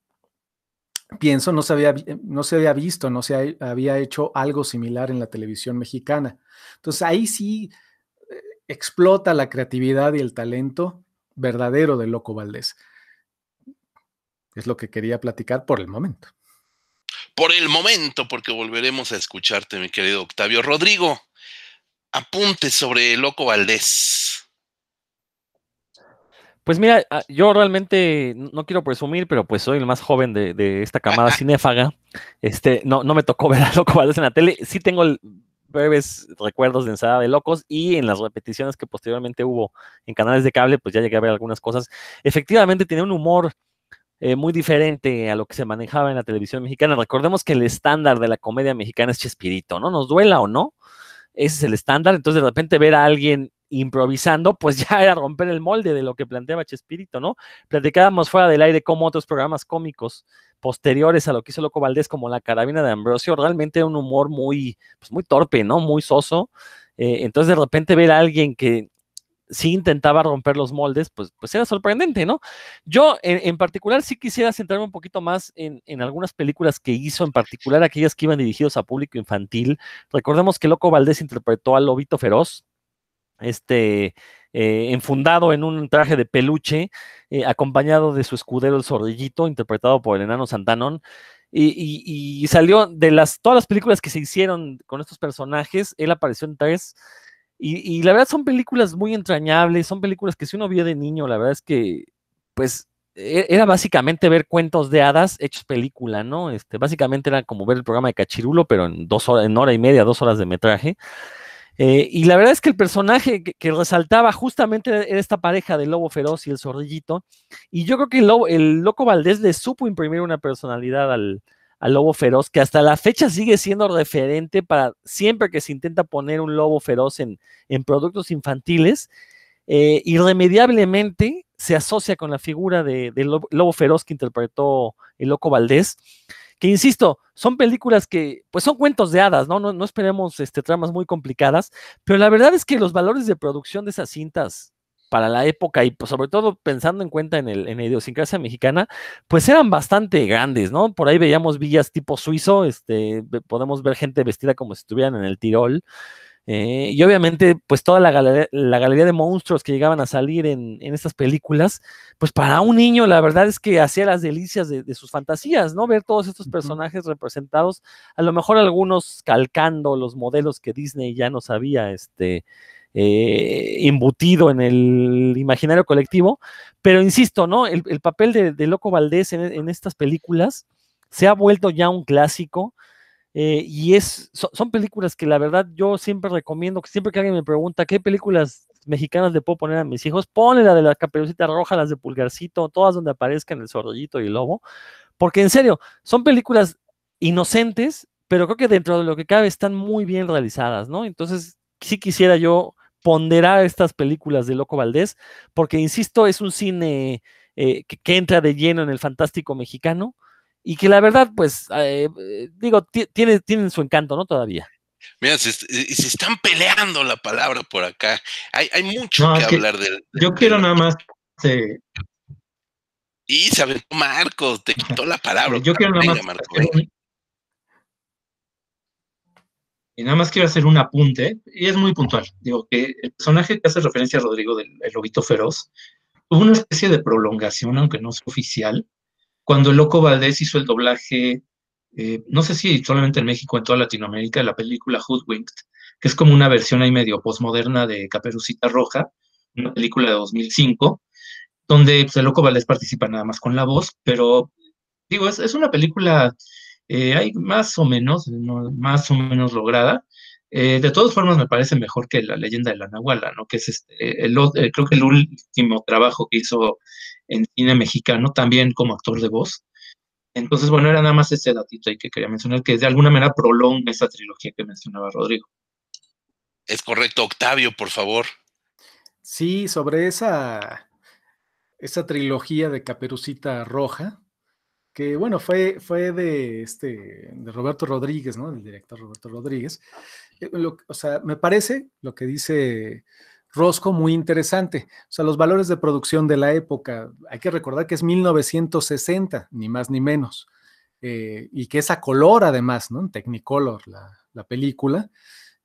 pienso, 1.19 1.51
no 1.51 1.61
se 1.61 1.73
había, 1.73 1.95
no 2.23 2.43
se 2.43 2.55
había 2.55 2.73
visto, 2.73 3.09
no 3.09 3.21
se 3.21 3.57
había 3.59 3.97
hecho 3.99 4.31
algo 4.35 4.63
similar 4.63 5.11
en 5.11 5.19
la 5.19 5.27
televisión 5.27 5.77
mexicana. 5.77 6.37
Entonces 6.77 7.01
ahí 7.01 7.27
sí 7.27 7.69
eh, 8.29 8.41
explota 8.67 9.33
la 9.33 9.49
creatividad 9.49 10.13
y 10.13 10.19
el 10.19 10.33
talento 10.33 11.03
verdadero 11.35 11.97
de 11.97 12.07
Loco 12.07 12.33
Valdés. 12.33 12.75
Es 14.55 14.67
lo 14.67 14.77
que 14.77 14.89
quería 14.89 15.19
platicar 15.19 15.65
por 15.65 15.81
el 15.81 15.87
momento. 15.87 16.29
Por 17.35 17.51
el 17.51 17.67
momento, 17.67 18.27
porque 18.27 18.53
volveremos 18.53 19.11
a 19.11 19.17
escucharte, 19.17 19.77
mi 19.77 19.89
querido 19.89 20.21
Octavio. 20.21 20.61
Rodrigo, 20.61 21.21
apunte 22.13 22.71
sobre 22.71 23.17
Loco 23.17 23.45
Valdés. 23.45 24.47
Pues 26.63 26.79
mira, 26.79 27.05
ah, 27.11 27.21
yo 27.27 27.53
realmente 27.53 28.33
no 28.35 28.65
quiero 28.65 28.83
presumir, 28.83 29.27
pero 29.27 29.43
pues 29.45 29.61
soy 29.61 29.77
el 29.77 29.85
más 29.85 30.01
joven 30.01 30.33
de, 30.33 30.81
esta 30.81 30.99
camada 30.99 31.29
cinéfaga. 31.37 31.93
Este, 32.41 32.81
no, 32.85 33.03
no 33.03 33.13
me 33.13 33.23
tocó 33.23 33.49
ver 33.49 33.61
a 33.61 33.73
Loco 33.73 33.93
Valdés 33.93 34.17
en 34.17 34.23
la 34.23 34.31
tele. 34.31 34.57
Sí 34.65 34.79
tengo 34.79 35.03
breves 35.67 36.27
recuerdos 36.39 36.85
de 36.85 36.91
Ensalada 36.91 37.19
de 37.19 37.27
Locos 37.27 37.65
y 37.67 37.97
en 37.97 38.07
las 38.07 38.19
repeticiones 38.19 38.77
que 38.77 38.87
posteriormente 38.87 39.43
hubo 39.43 39.73
en 40.05 40.15
canales 40.15 40.43
de 40.45 40.51
cable, 40.53 40.79
pues 40.79 40.95
ya 40.95 41.01
llegué 41.01 41.17
a 41.17 41.19
ver 41.19 41.31
algunas 41.31 41.59
cosas. 41.59 41.89
Efectivamente, 42.23 42.85
tenía 42.85 43.03
un 43.03 43.11
humor 43.11 43.51
eh, 44.19 44.35
muy 44.35 44.53
diferente 44.53 45.29
a 45.29 45.35
lo 45.35 45.45
que 45.45 45.55
se 45.55 45.65
manejaba 45.65 46.09
en 46.09 46.15
la 46.15 46.23
televisión 46.23 46.63
mexicana. 46.63 46.95
Recordemos 46.95 47.43
que 47.43 47.53
el 47.53 47.63
estándar 47.63 48.19
de 48.19 48.27
la 48.27 48.37
comedia 48.37 48.73
mexicana 48.73 49.11
es 49.11 49.19
Chespirito, 49.19 49.79
¿no? 49.79 49.91
Nos 49.91 50.07
duela 50.07 50.39
o 50.41 50.47
no, 50.47 50.73
ese 51.33 51.57
es 51.57 51.63
el 51.63 51.73
estándar. 51.73 52.15
Entonces, 52.15 52.41
de 52.41 52.47
repente 52.47 52.77
ver 52.77 52.95
a 52.95 53.05
alguien 53.05 53.51
improvisando, 53.69 54.55
pues 54.55 54.77
ya 54.89 55.03
era 55.03 55.15
romper 55.15 55.49
el 55.49 55.61
molde 55.61 55.93
de 55.93 56.03
lo 56.03 56.15
que 56.15 56.25
planteaba 56.25 56.65
Chespirito, 56.65 57.19
¿no? 57.19 57.35
Platicábamos 57.67 58.29
fuera 58.29 58.47
del 58.47 58.61
aire 58.61 58.81
como 58.81 59.05
otros 59.05 59.25
programas 59.25 59.65
cómicos 59.65 60.25
posteriores 60.59 61.27
a 61.27 61.33
lo 61.33 61.43
que 61.43 61.51
hizo 61.51 61.61
Loco 61.61 61.79
Valdés, 61.79 62.07
como 62.07 62.29
La 62.29 62.41
Carabina 62.41 62.81
de 62.83 62.91
Ambrosio, 62.91 63.35
realmente 63.35 63.79
era 63.79 63.85
un 63.85 63.95
humor 63.95 64.29
muy, 64.29 64.77
pues 64.99 65.11
muy 65.11 65.23
torpe, 65.23 65.63
¿no? 65.63 65.79
Muy 65.79 66.01
soso. 66.01 66.49
Eh, 66.97 67.19
entonces, 67.21 67.49
de 67.49 67.61
repente 67.61 67.95
ver 67.95 68.11
a 68.11 68.19
alguien 68.19 68.55
que 68.55 68.89
sí 69.49 69.73
intentaba 69.73 70.23
romper 70.23 70.57
los 70.57 70.71
moldes, 70.71 71.09
pues, 71.09 71.31
pues 71.39 71.53
era 71.55 71.65
sorprendente, 71.65 72.25
¿no? 72.25 72.39
Yo 72.85 73.17
en, 73.23 73.57
particular 73.57 74.01
sí 74.01 74.15
quisiera 74.17 74.51
centrarme 74.53 74.85
un 74.85 74.91
poquito 74.91 75.21
más 75.21 75.53
en, 75.55 75.81
en, 75.85 76.01
algunas 76.01 76.33
películas 76.33 76.79
que 76.79 76.91
hizo, 76.91 77.23
en 77.23 77.31
particular 77.31 77.83
aquellas 77.83 78.15
que 78.15 78.25
iban 78.25 78.39
dirigidos 78.39 78.77
a 78.77 78.83
público 78.83 79.17
infantil. 79.17 79.79
Recordemos 80.11 80.59
que 80.59 80.67
Loco 80.67 80.91
Valdés 80.91 81.21
interpretó 81.21 81.75
al 81.75 81.85
Lobito 81.85 82.17
Feroz, 82.17 82.65
este, 83.39 84.15
eh, 84.57 84.93
enfundado 84.93 85.51
en 85.51 85.65
un 85.65 85.89
traje 85.89 86.15
de 86.15 86.25
peluche, 86.25 86.89
eh, 87.29 87.45
acompañado 87.45 88.13
de 88.13 88.23
su 88.23 88.35
escudero 88.35 88.77
el 88.77 88.85
zorrillito, 88.85 89.47
interpretado 89.49 90.01
por 90.01 90.15
el 90.15 90.23
enano 90.23 90.47
Santanón. 90.47 91.01
Y, 91.51 92.45
salió 92.49 92.87
de 92.87 93.11
las 93.11 93.39
todas 93.41 93.55
las 93.55 93.67
películas 93.67 94.01
que 94.01 94.09
se 94.09 94.19
hicieron 94.19 94.79
con 94.85 95.01
estos 95.01 95.17
personajes, 95.17 95.93
él 95.97 96.11
apareció 96.11 96.47
en 96.47 96.57
tres. 96.57 96.95
Y, 97.57 98.03
la 98.03 98.11
verdad 98.11 98.27
son 98.27 98.43
películas 98.43 98.95
muy 98.95 99.13
entrañables, 99.13 99.87
son 99.87 100.01
películas 100.01 100.35
que 100.35 100.45
si 100.45 100.57
uno 100.57 100.67
vio 100.67 100.83
de 100.83 100.95
niño, 100.95 101.27
la 101.27 101.37
verdad 101.37 101.53
es 101.53 101.61
que, 101.61 102.05
pues, 102.53 102.87
e, 103.15 103.47
era 103.49 103.65
básicamente 103.65 104.27
ver 104.29 104.47
cuentos 104.47 104.89
de 104.89 105.01
hadas 105.01 105.37
hechos 105.39 105.63
película, 105.63 106.23
¿no? 106.23 106.51
Este, 106.51 106.77
básicamente 106.77 107.29
era 107.29 107.43
como 107.43 107.65
ver 107.65 107.77
el 107.77 107.83
programa 107.83 108.09
de 108.09 108.13
Cachirulo, 108.13 108.65
pero 108.65 108.85
en 108.87 109.07
dos 109.07 109.29
horas, 109.29 109.45
en 109.45 109.57
hora 109.57 109.73
y 109.73 109.79
media, 109.79 110.03
dos 110.03 110.21
horas 110.21 110.37
de 110.37 110.45
metraje. 110.45 110.97
Eh, 111.77 112.07
y 112.11 112.25
la 112.25 112.37
verdad 112.37 112.53
es 112.53 112.61
que 112.61 112.69
el 112.69 112.75
personaje 112.77 113.43
que, 113.43 113.71
resaltaba 113.71 114.31
justamente 114.31 114.91
era 114.91 115.19
esta 115.19 115.37
pareja 115.37 115.77
del 115.77 115.91
lobo 115.91 116.09
feroz 116.09 116.47
y 116.47 116.51
el 116.51 116.59
zorrillito. 116.59 117.25
Y 117.71 117.85
yo 117.85 117.97
creo 117.97 118.09
que 118.09 118.19
el, 118.19 118.31
el 118.49 118.79
loco 118.81 119.05
Valdés 119.05 119.39
le 119.41 119.53
supo 119.53 119.87
imprimir 119.87 120.21
una 120.21 120.37
personalidad 120.37 121.11
al, 121.11 121.41
lobo 121.79 122.13
feroz, 122.13 122.49
que 122.49 122.61
hasta 122.61 122.81
la 122.81 122.97
fecha 122.97 123.29
sigue 123.29 123.57
siendo 123.57 123.87
referente 123.87 124.63
para 124.63 124.93
siempre 125.03 125.49
que 125.49 125.61
se 125.61 125.71
intenta 125.71 126.03
poner 126.03 126.41
un 126.41 126.55
lobo 126.55 126.79
feroz 126.79 127.19
en, 127.19 127.39
productos 127.85 128.31
infantiles. 128.31 129.09
Eh, 129.67 130.01
irremediablemente 130.05 131.45
se 131.57 131.75
asocia 131.75 132.15
con 132.15 132.29
la 132.29 132.37
figura 132.39 132.83
del 132.83 133.13
de 133.13 133.23
lobo 133.23 133.73
feroz 133.73 134.03
que 134.03 134.13
interpretó 134.13 134.95
el 135.17 135.29
loco 135.29 135.49
Valdés 135.49 135.97
que 136.59 136.67
insisto, 136.67 137.19
son 137.33 137.57
películas 137.57 138.07
que, 138.07 138.43
pues 138.49 138.63
son 138.63 138.77
cuentos 138.77 139.11
de 139.11 139.21
hadas, 139.21 139.47
¿no? 139.47 139.59
No, 139.59 139.73
no 139.73 139.85
esperemos 139.85 140.39
este, 140.39 140.63
tramas 140.63 140.91
muy 140.91 141.05
complicadas, 141.05 141.71
pero 142.03 142.17
la 142.17 142.29
verdad 142.29 142.53
es 142.53 142.65
que 142.65 142.79
los 142.79 142.93
valores 142.93 143.25
de 143.27 143.35
producción 143.35 143.85
de 143.85 143.91
esas 143.91 144.09
cintas 144.09 144.73
para 145.09 145.29
la 145.29 145.45
época 145.45 145.83
y 145.85 145.91
pues, 145.91 146.09
sobre 146.09 146.27
todo 146.27 146.55
pensando 146.55 147.03
en 147.03 147.09
cuenta 147.09 147.37
en, 147.37 147.47
el, 147.49 147.67
en 147.67 147.77
la 147.77 147.85
idiosincrasia 147.85 148.39
mexicana, 148.39 148.87
pues 149.27 149.47
eran 149.49 149.69
bastante 149.69 150.25
grandes, 150.25 150.71
¿no? 150.71 150.93
Por 150.93 151.09
ahí 151.09 151.17
veíamos 151.17 151.59
villas 151.59 151.91
tipo 151.91 152.17
suizo, 152.17 152.65
este, 152.65 153.23
podemos 153.47 153.83
ver 153.83 153.95
gente 153.95 154.23
vestida 154.23 154.53
como 154.55 154.75
si 154.75 154.81
estuvieran 154.81 155.15
en 155.15 155.25
el 155.25 155.39
Tirol, 155.39 155.83
eh, 156.47 156.91
y 156.93 157.01
obviamente, 157.01 157.55
pues 157.67 157.81
toda 157.83 157.99
la 157.99 158.11
galería, 158.11 159.05
de 159.05 159.11
monstruos 159.13 159.63
que 159.63 159.71
llegaban 159.71 159.99
a 159.99 160.05
salir 160.05 160.45
en, 160.45 160.77
estas 160.81 161.15
películas, 161.15 161.81
pues 162.19 162.31
para 162.31 162.61
un 162.61 162.75
niño 162.75 163.07
la 163.07 163.19
verdad 163.19 163.47
es 163.47 163.59
que 163.59 163.81
hacía 163.81 164.05
las 164.05 164.21
delicias 164.21 164.69
de, 164.69 164.93
sus 164.93 165.09
fantasías, 165.09 165.73
¿no? 165.73 165.87
Ver 165.87 166.03
todos 166.03 166.27
estos 166.27 166.47
personajes 166.47 167.05
representados, 167.05 167.81
a 168.15 168.21
lo 168.21 168.31
mejor 168.31 168.57
algunos 168.57 169.21
calcando 169.25 169.95
los 169.95 170.15
modelos 170.15 170.59
que 170.59 170.73
Disney 170.73 171.15
ya 171.15 171.31
nos 171.31 171.49
había 171.49 171.91
este, 171.91 172.45
eh, 172.95 173.87
embutido 173.87 174.49
en 174.49 174.61
el 174.61 175.35
imaginario 175.37 175.85
colectivo, 175.85 176.39
pero 176.81 177.01
insisto, 177.01 177.45
¿no? 177.45 177.67
El, 177.67 177.99
papel 178.01 178.55
de, 178.55 178.67
Loco 178.67 178.89
Valdés 178.89 179.33
en 179.33 179.69
estas 179.69 179.93
películas 179.95 180.65
se 181.09 181.27
ha 181.27 181.33
vuelto 181.33 181.69
ya 181.69 181.89
un 181.89 182.03
clásico 182.03 182.73
eh, 183.37 183.65
y 183.67 183.95
es, 183.95 184.29
son 184.31 184.71
películas 184.71 185.13
que 185.17 185.25
la 185.25 185.37
verdad 185.37 185.67
yo 185.73 185.97
siempre 185.97 186.29
recomiendo, 186.29 186.81
que 186.81 186.89
siempre 186.89 187.11
que 187.11 187.19
alguien 187.19 187.35
me 187.35 187.43
pregunta 187.43 187.85
qué 187.85 187.99
películas 187.99 188.69
mexicanas 188.85 189.33
le 189.33 189.41
puedo 189.41 189.57
poner 189.57 189.77
a 189.77 189.83
mis 189.83 190.05
hijos, 190.05 190.25
ponle 190.25 190.63
la 190.63 190.73
de 190.73 190.81
la 190.81 190.95
caperucita 190.95 191.45
roja, 191.45 191.75
las 191.75 191.89
de 191.89 191.97
Pulgarcito, 191.97 192.69
todas 192.69 192.95
donde 192.95 193.11
aparezcan 193.11 193.59
el 193.59 193.67
zorrollito 193.67 194.21
y 194.21 194.27
el 194.27 194.33
lobo, 194.33 194.61
porque 195.17 195.41
en 195.41 195.49
serio, 195.49 195.79
son 196.03 196.23
películas 196.23 196.77
inocentes, 197.19 198.07
pero 198.29 198.45
creo 198.47 198.57
que 198.57 198.67
dentro 198.69 198.99
de 198.99 199.03
lo 199.03 199.17
que 199.17 199.25
cabe 199.25 199.47
están 199.47 199.73
muy 199.75 200.05
bien 200.05 200.29
realizadas, 200.29 200.87
¿no? 200.87 201.03
Entonces, 201.03 201.57
sí 201.81 201.99
quisiera 201.99 202.37
yo 202.37 202.74
ponderar 203.05 203.63
estas 203.63 203.93
películas 203.93 204.47
de 204.47 204.55
Loco 204.55 204.77
Valdés, 204.77 205.15
porque 205.53 205.77
insisto, 205.77 206.25
es 206.25 206.41
un 206.41 206.51
cine 206.51 207.21
eh, 207.55 207.83
que, 207.83 208.17
entra 208.17 208.41
de 208.41 208.55
lleno 208.55 208.81
en 208.81 208.89
el 208.89 208.97
fantástico 208.97 209.53
mexicano, 209.53 210.15
y 210.63 210.75
que 210.75 210.89
la 210.89 210.99
verdad, 211.01 211.29
pues, 211.35 211.67
eh, 211.75 212.09
eh, 212.19 212.49
digo, 212.55 212.83
tiene, 213.13 213.41
tienen 213.41 213.69
su 213.69 213.81
encanto, 213.81 214.15
¿no? 214.15 214.25
Todavía. 214.25 214.67
Mira, 215.21 215.37
se, 215.37 215.51
se, 215.51 215.67
están 216.07 216.39
peleando 216.39 217.03
la 217.03 217.15
palabra 217.15 217.61
por 217.61 217.83
acá. 217.83 218.19
Hay, 218.51 218.69
hay 218.73 218.81
mucho 218.81 219.31
que, 219.37 219.55
hablar 219.55 219.77
de, 219.77 219.87
Yo 220.19 220.33
quiero 220.33 220.57
nada 220.57 220.73
más. 220.73 220.95
Y 223.27 223.49
se 223.49 223.61
aventó 223.61 223.95
Marcos, 223.95 224.63
te 224.63 224.73
quitó 224.73 225.05
la 225.05 225.19
palabra. 225.19 225.59
Yo 225.59 225.75
quiero 225.75 225.93
nada 225.93 226.23
más. 226.23 226.37
Y 229.95 230.03
nada 230.03 230.15
más 230.17 230.31
quiero 230.31 230.47
hacer 230.47 230.65
un 230.65 230.77
apunte, 230.77 231.39
y 231.45 231.67
es 231.67 231.77
muy 231.77 231.93
puntual. 231.93 232.25
Digo 232.41 232.67
que 232.69 232.95
el 233.01 233.13
personaje 233.13 233.59
que 233.59 233.67
hace 233.67 233.79
referencia 233.79 234.19
a 234.19 234.23
Rodrigo 234.23 234.55
del 234.55 234.69
lobito 234.93 235.21
feroz 235.21 235.71
tuvo 236.29 236.41
una 236.41 236.53
especie 236.53 236.89
de 236.89 237.01
prolongación, 237.01 237.77
aunque 237.77 237.99
no 237.99 238.09
es 238.09 238.21
oficial, 238.25 238.85
cuando 239.43 239.69
el 239.69 239.77
Loco 239.77 240.01
Valdés 240.01 240.41
hizo 240.41 240.57
el 240.57 240.65
doblaje, 240.65 241.43
eh, 241.95 242.23
no 242.27 242.41
sé 242.41 242.55
si 242.55 242.83
solamente 242.83 243.19
en 243.19 243.27
México, 243.27 243.57
en 243.57 243.63
toda 243.63 243.77
Latinoamérica, 243.77 244.39
de 244.39 244.45
la 244.45 244.55
película 244.55 244.99
Hoodwinked, 245.07 245.53
que 245.99 246.07
es 246.07 246.15
como 246.15 246.33
una 246.33 246.49
versión 246.49 246.81
ahí 246.81 246.91
medio 246.91 247.21
postmoderna 247.21 247.87
de 247.87 248.09
Caperucita 248.09 248.67
Roja, 248.67 249.11
una 249.55 249.73
película 249.73 250.09
de 250.09 250.15
2005, 250.15 251.01
donde 251.67 252.03
pues, 252.03 252.17
el 252.17 252.25
Loco 252.25 252.41
Valdés 252.41 252.65
participa 252.65 253.07
nada 253.07 253.23
más 253.23 253.39
con 253.39 253.55
la 253.55 253.63
voz, 253.63 253.91
pero 254.03 254.51
digo, 255.09 255.29
es, 255.29 255.53
una 255.53 255.71
película, 255.71 256.35
eh, 256.87 257.15
hay 257.15 257.33
más 257.33 257.77
o 257.77 257.85
menos, 257.85 258.27
más 258.27 259.09
o 259.11 259.15
menos 259.15 259.53
lograda. 259.53 260.05
Eh, 260.51 260.79
de 260.79 260.91
todas 260.91 261.13
formas, 261.13 261.37
me 261.37 261.47
parece 261.47 261.75
mejor 261.75 262.07
que 262.07 262.21
la 262.21 262.37
leyenda 262.37 262.71
de 262.71 262.77
la 262.77 262.87
Nahuala, 262.87 263.31
¿no? 263.35 263.45
Que 263.45 263.57
es 263.57 263.67
este, 263.67 264.25
el, 264.25 264.35
creo 264.71 264.87
que 264.87 264.95
el 264.95 265.03
último 265.03 265.83
trabajo 265.85 266.27
que 266.29 266.37
hizo 266.37 266.77
en 267.27 267.45
cine 267.55 267.75
mexicano, 267.75 268.31
también 268.31 268.71
como 268.73 268.93
actor 268.93 269.19
de 269.19 269.29
voz. 269.29 269.63
Entonces, 270.33 270.69
bueno, 270.69 270.89
era 270.89 271.01
nada 271.01 271.13
más 271.13 271.31
ese 271.31 271.53
datito 271.53 271.89
ahí 271.89 271.97
que 271.97 272.09
quería 272.09 272.29
mencionar, 272.29 272.61
que 272.61 272.77
de 272.77 272.85
alguna 272.85 273.09
manera 273.09 273.33
prolonga 273.33 273.91
esa 273.91 274.07
trilogía 274.07 274.51
que 274.55 274.65
mencionaba 274.65 275.09
Rodrigo. 275.09 275.47
Es 276.67 276.81
correcto, 276.81 277.23
Octavio, 277.23 277.71
por 277.71 277.89
favor. 277.89 278.25
Sí, 279.21 279.67
sobre 279.67 280.07
esa, 280.07 280.89
esa 281.77 282.05
trilogía 282.05 282.69
de 282.69 282.83
Caperucita 282.83 283.63
Roja, 283.63 284.21
que 284.95 285.17
bueno, 285.17 285.39
fue, 285.39 285.81
fue 285.81 286.13
de, 286.13 286.61
este, 286.61 287.29
de 287.33 287.51
Roberto 287.51 287.85
Rodríguez, 287.85 288.37
¿no? 288.37 288.49
El 288.49 288.63
director 288.63 288.97
Roberto 288.97 289.27
Rodríguez. 289.27 289.81
Eh, 290.39 290.49
o 290.87 290.93
sea, 290.93 291.19
me 291.19 291.35
parece 291.35 291.89
lo 292.01 292.15
que 292.15 292.25
dice 292.25 293.03
Rosco 293.51 293.91
muy 293.91 294.13
interesante. 294.13 294.87
O 294.89 295.11
sea, 295.11 295.25
los 295.25 295.35
valores 295.35 295.67
de 295.67 295.75
producción 295.75 296.27
de 296.27 296.37
la 296.37 296.53
época, 296.53 297.11
hay 297.29 297.39
que 297.39 297.51
recordar 297.51 297.87
que 297.87 297.95
es 297.95 298.03
1960, 298.03 299.49
ni 299.51 299.67
más 299.67 299.89
ni 299.89 299.99
menos, 299.99 300.47
eh, 301.01 301.49
y 301.51 301.67
que 301.67 301.79
es 301.79 301.91
a 301.91 301.99
color 301.99 302.45
además, 302.45 302.89
¿no? 302.89 303.01
En 303.01 303.11
Technicolor 303.11 303.81
la, 303.89 304.45
película. 304.47 305.09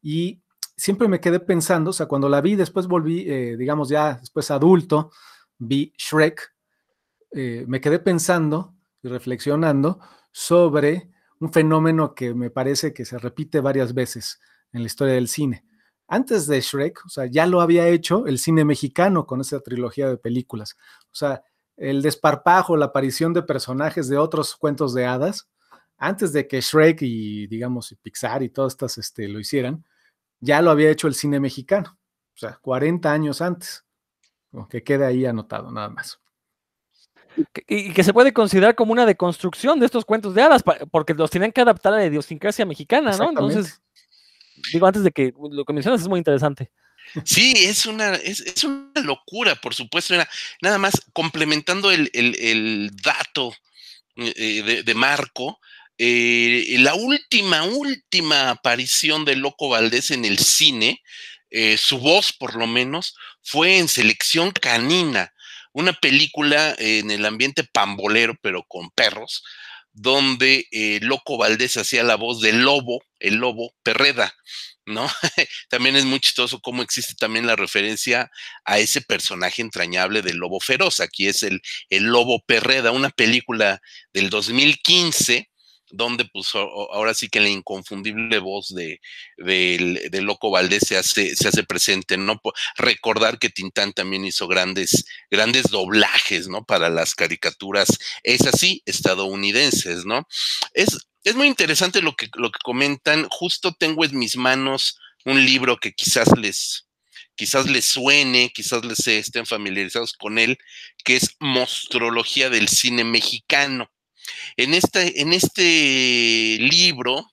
Y 0.02 0.42
siempre 0.76 1.06
me 1.06 1.20
quedé 1.20 1.38
pensando, 1.38 1.90
o 1.90 1.92
sea, 1.92 2.06
cuando 2.06 2.28
la 2.28 2.40
vi, 2.40 2.56
después 2.56 2.88
volví, 2.88 3.30
eh, 3.30 3.56
digamos 3.56 3.90
ya 3.90 4.14
después 4.14 4.50
adulto, 4.50 5.12
vi 5.56 5.92
Shrek, 5.96 6.52
me 7.32 7.80
quedé 7.80 8.00
pensando 8.00 8.74
y 9.02 9.08
reflexionando 9.08 10.00
sobre 10.32 11.10
un 11.40 11.52
fenómeno 11.52 12.14
que 12.14 12.34
me 12.34 12.50
parece 12.50 12.92
que 12.92 13.04
se 13.04 13.18
repite 13.18 13.60
varias 13.60 13.94
veces 13.94 14.40
en 14.72 14.82
la 14.82 14.86
historia 14.86 15.14
del 15.14 15.28
cine. 15.28 15.64
Antes 16.06 16.46
de 16.46 16.60
Shrek, 16.60 17.06
o 17.06 17.08
sea, 17.08 17.26
ya 17.26 17.46
lo 17.46 17.60
había 17.60 17.88
hecho 17.88 18.26
el 18.26 18.38
cine 18.38 18.64
mexicano 18.64 19.26
con 19.26 19.40
esa 19.40 19.60
trilogía 19.60 20.08
de 20.08 20.18
películas. 20.18 20.76
O 21.04 21.14
sea, 21.14 21.42
el 21.76 22.02
desparpajo, 22.02 22.76
la 22.76 22.86
aparición 22.86 23.32
de 23.32 23.42
personajes 23.42 24.08
de 24.08 24.18
otros 24.18 24.56
cuentos 24.56 24.92
de 24.92 25.06
hadas, 25.06 25.48
antes 25.96 26.32
de 26.32 26.46
que 26.46 26.60
Shrek 26.60 27.02
y, 27.02 27.46
digamos, 27.46 27.96
Pixar 28.02 28.42
y 28.42 28.50
todas 28.50 28.72
estas 28.72 28.98
este, 28.98 29.28
lo 29.28 29.38
hicieran, 29.38 29.84
ya 30.40 30.62
lo 30.62 30.70
había 30.70 30.90
hecho 30.90 31.06
el 31.08 31.14
cine 31.14 31.40
mexicano. 31.40 31.98
O 32.34 32.38
sea, 32.38 32.58
40 32.60 33.12
años 33.12 33.40
antes. 33.40 33.84
Que 34.68 34.82
quede 34.82 35.06
ahí 35.06 35.26
anotado, 35.26 35.70
nada 35.70 35.90
más 35.90 36.20
y 37.68 37.92
que 37.92 38.04
se 38.04 38.12
puede 38.12 38.32
considerar 38.32 38.74
como 38.74 38.92
una 38.92 39.06
deconstrucción 39.06 39.78
de 39.78 39.86
estos 39.86 40.04
cuentos 40.04 40.34
de 40.34 40.42
hadas, 40.42 40.62
porque 40.90 41.14
los 41.14 41.30
tienen 41.30 41.52
que 41.52 41.60
adaptar 41.60 41.94
a 41.94 41.98
la 41.98 42.06
idiosincrasia 42.06 42.66
mexicana, 42.66 43.16
¿no? 43.16 43.30
Entonces, 43.30 43.80
digo, 44.72 44.86
antes 44.86 45.04
de 45.04 45.12
que 45.12 45.32
lo 45.50 45.64
que 45.64 45.72
mencionas 45.72 46.00
es 46.00 46.08
muy 46.08 46.18
interesante. 46.18 46.70
Sí, 47.24 47.52
es 47.56 47.86
una, 47.86 48.14
es, 48.14 48.64
una 48.64 49.02
locura, 49.02 49.54
por 49.56 49.74
supuesto. 49.74 50.14
nada 50.60 50.78
más 50.78 51.02
complementando 51.12 51.90
el, 51.90 52.90
dato 53.02 53.54
eh, 54.16 54.82
de, 54.84 54.94
Marco, 54.94 55.60
eh, 55.98 56.76
la 56.78 56.94
última, 56.94 57.64
última 57.64 58.50
aparición 58.50 59.24
de 59.24 59.36
Loco 59.36 59.68
Valdés 59.68 60.10
en 60.10 60.24
el 60.24 60.38
cine, 60.38 61.02
eh, 61.50 61.76
su 61.76 61.98
voz 61.98 62.32
por 62.32 62.54
lo 62.54 62.66
menos, 62.66 63.16
fue 63.42 63.78
en 63.78 63.88
Selección 63.88 64.52
Canina, 64.52 65.32
una 65.72 65.92
película 65.92 66.74
en 66.78 67.10
el 67.10 67.24
ambiente 67.26 67.64
pambolero, 67.64 68.34
pero 68.42 68.64
con 68.68 68.90
perros, 68.90 69.42
donde 69.92 70.66
eh, 70.70 71.00
Loco 71.02 71.36
Valdés 71.36 71.76
hacía 71.76 72.02
la 72.02 72.16
voz 72.16 72.40
del 72.40 72.62
lobo, 72.62 73.02
el 73.18 73.36
lobo 73.36 73.74
Perreda, 73.82 74.34
¿no? 74.86 75.08
también 75.68 75.96
es 75.96 76.04
muy 76.04 76.20
chistoso 76.20 76.60
cómo 76.60 76.82
existe 76.82 77.14
también 77.14 77.46
la 77.46 77.56
referencia 77.56 78.30
a 78.64 78.78
ese 78.78 79.00
personaje 79.00 79.62
entrañable 79.62 80.22
del 80.22 80.36
lobo 80.36 80.60
feroz. 80.60 81.00
Aquí 81.00 81.26
es 81.28 81.42
el, 81.42 81.60
el 81.88 82.04
lobo 82.04 82.42
Perreda, 82.46 82.92
una 82.92 83.10
película 83.10 83.80
del 84.12 84.30
2015 84.30 85.49
donde 85.92 86.24
pues 86.24 86.54
ahora 86.54 87.14
sí 87.14 87.28
que 87.28 87.40
la 87.40 87.48
inconfundible 87.48 88.38
voz 88.38 88.74
de, 88.74 89.00
de, 89.36 90.20
Loco 90.22 90.50
Valdés 90.50 90.84
se 90.86 90.96
hace, 90.96 91.34
se 91.36 91.48
hace 91.48 91.62
presente, 91.64 92.16
¿no? 92.16 92.40
Recordar 92.76 93.38
que 93.38 93.50
Tintán 93.50 93.92
también 93.92 94.24
hizo 94.24 94.48
grandes, 94.48 95.04
grandes 95.30 95.64
doblajes, 95.70 96.48
¿no? 96.48 96.64
Para 96.64 96.88
las 96.90 97.14
caricaturas, 97.14 97.98
es 98.22 98.46
así, 98.46 98.82
estadounidenses, 98.86 100.04
¿no? 100.04 100.26
Es, 100.74 100.98
es 101.24 101.34
muy 101.34 101.46
interesante 101.46 102.02
lo 102.02 102.14
que, 102.14 102.28
lo 102.34 102.50
que 102.50 102.60
comentan. 102.62 103.26
Justo 103.30 103.72
tengo 103.72 104.04
en 104.04 104.18
mis 104.18 104.36
manos 104.36 104.98
un 105.24 105.44
libro 105.44 105.78
que 105.78 105.92
quizás 105.92 106.28
les, 106.38 106.86
quizás 107.34 107.66
les 107.66 107.84
suene, 107.84 108.50
quizás 108.54 108.84
les 108.84 109.06
estén 109.06 109.46
familiarizados 109.46 110.12
con 110.12 110.38
él, 110.38 110.58
que 111.04 111.16
es 111.16 111.36
Mostrología 111.40 112.50
del 112.50 112.68
Cine 112.68 113.04
Mexicano. 113.04 113.90
En 114.56 114.74
este, 114.74 115.20
en 115.20 115.32
este 115.32 116.58
libro, 116.60 117.30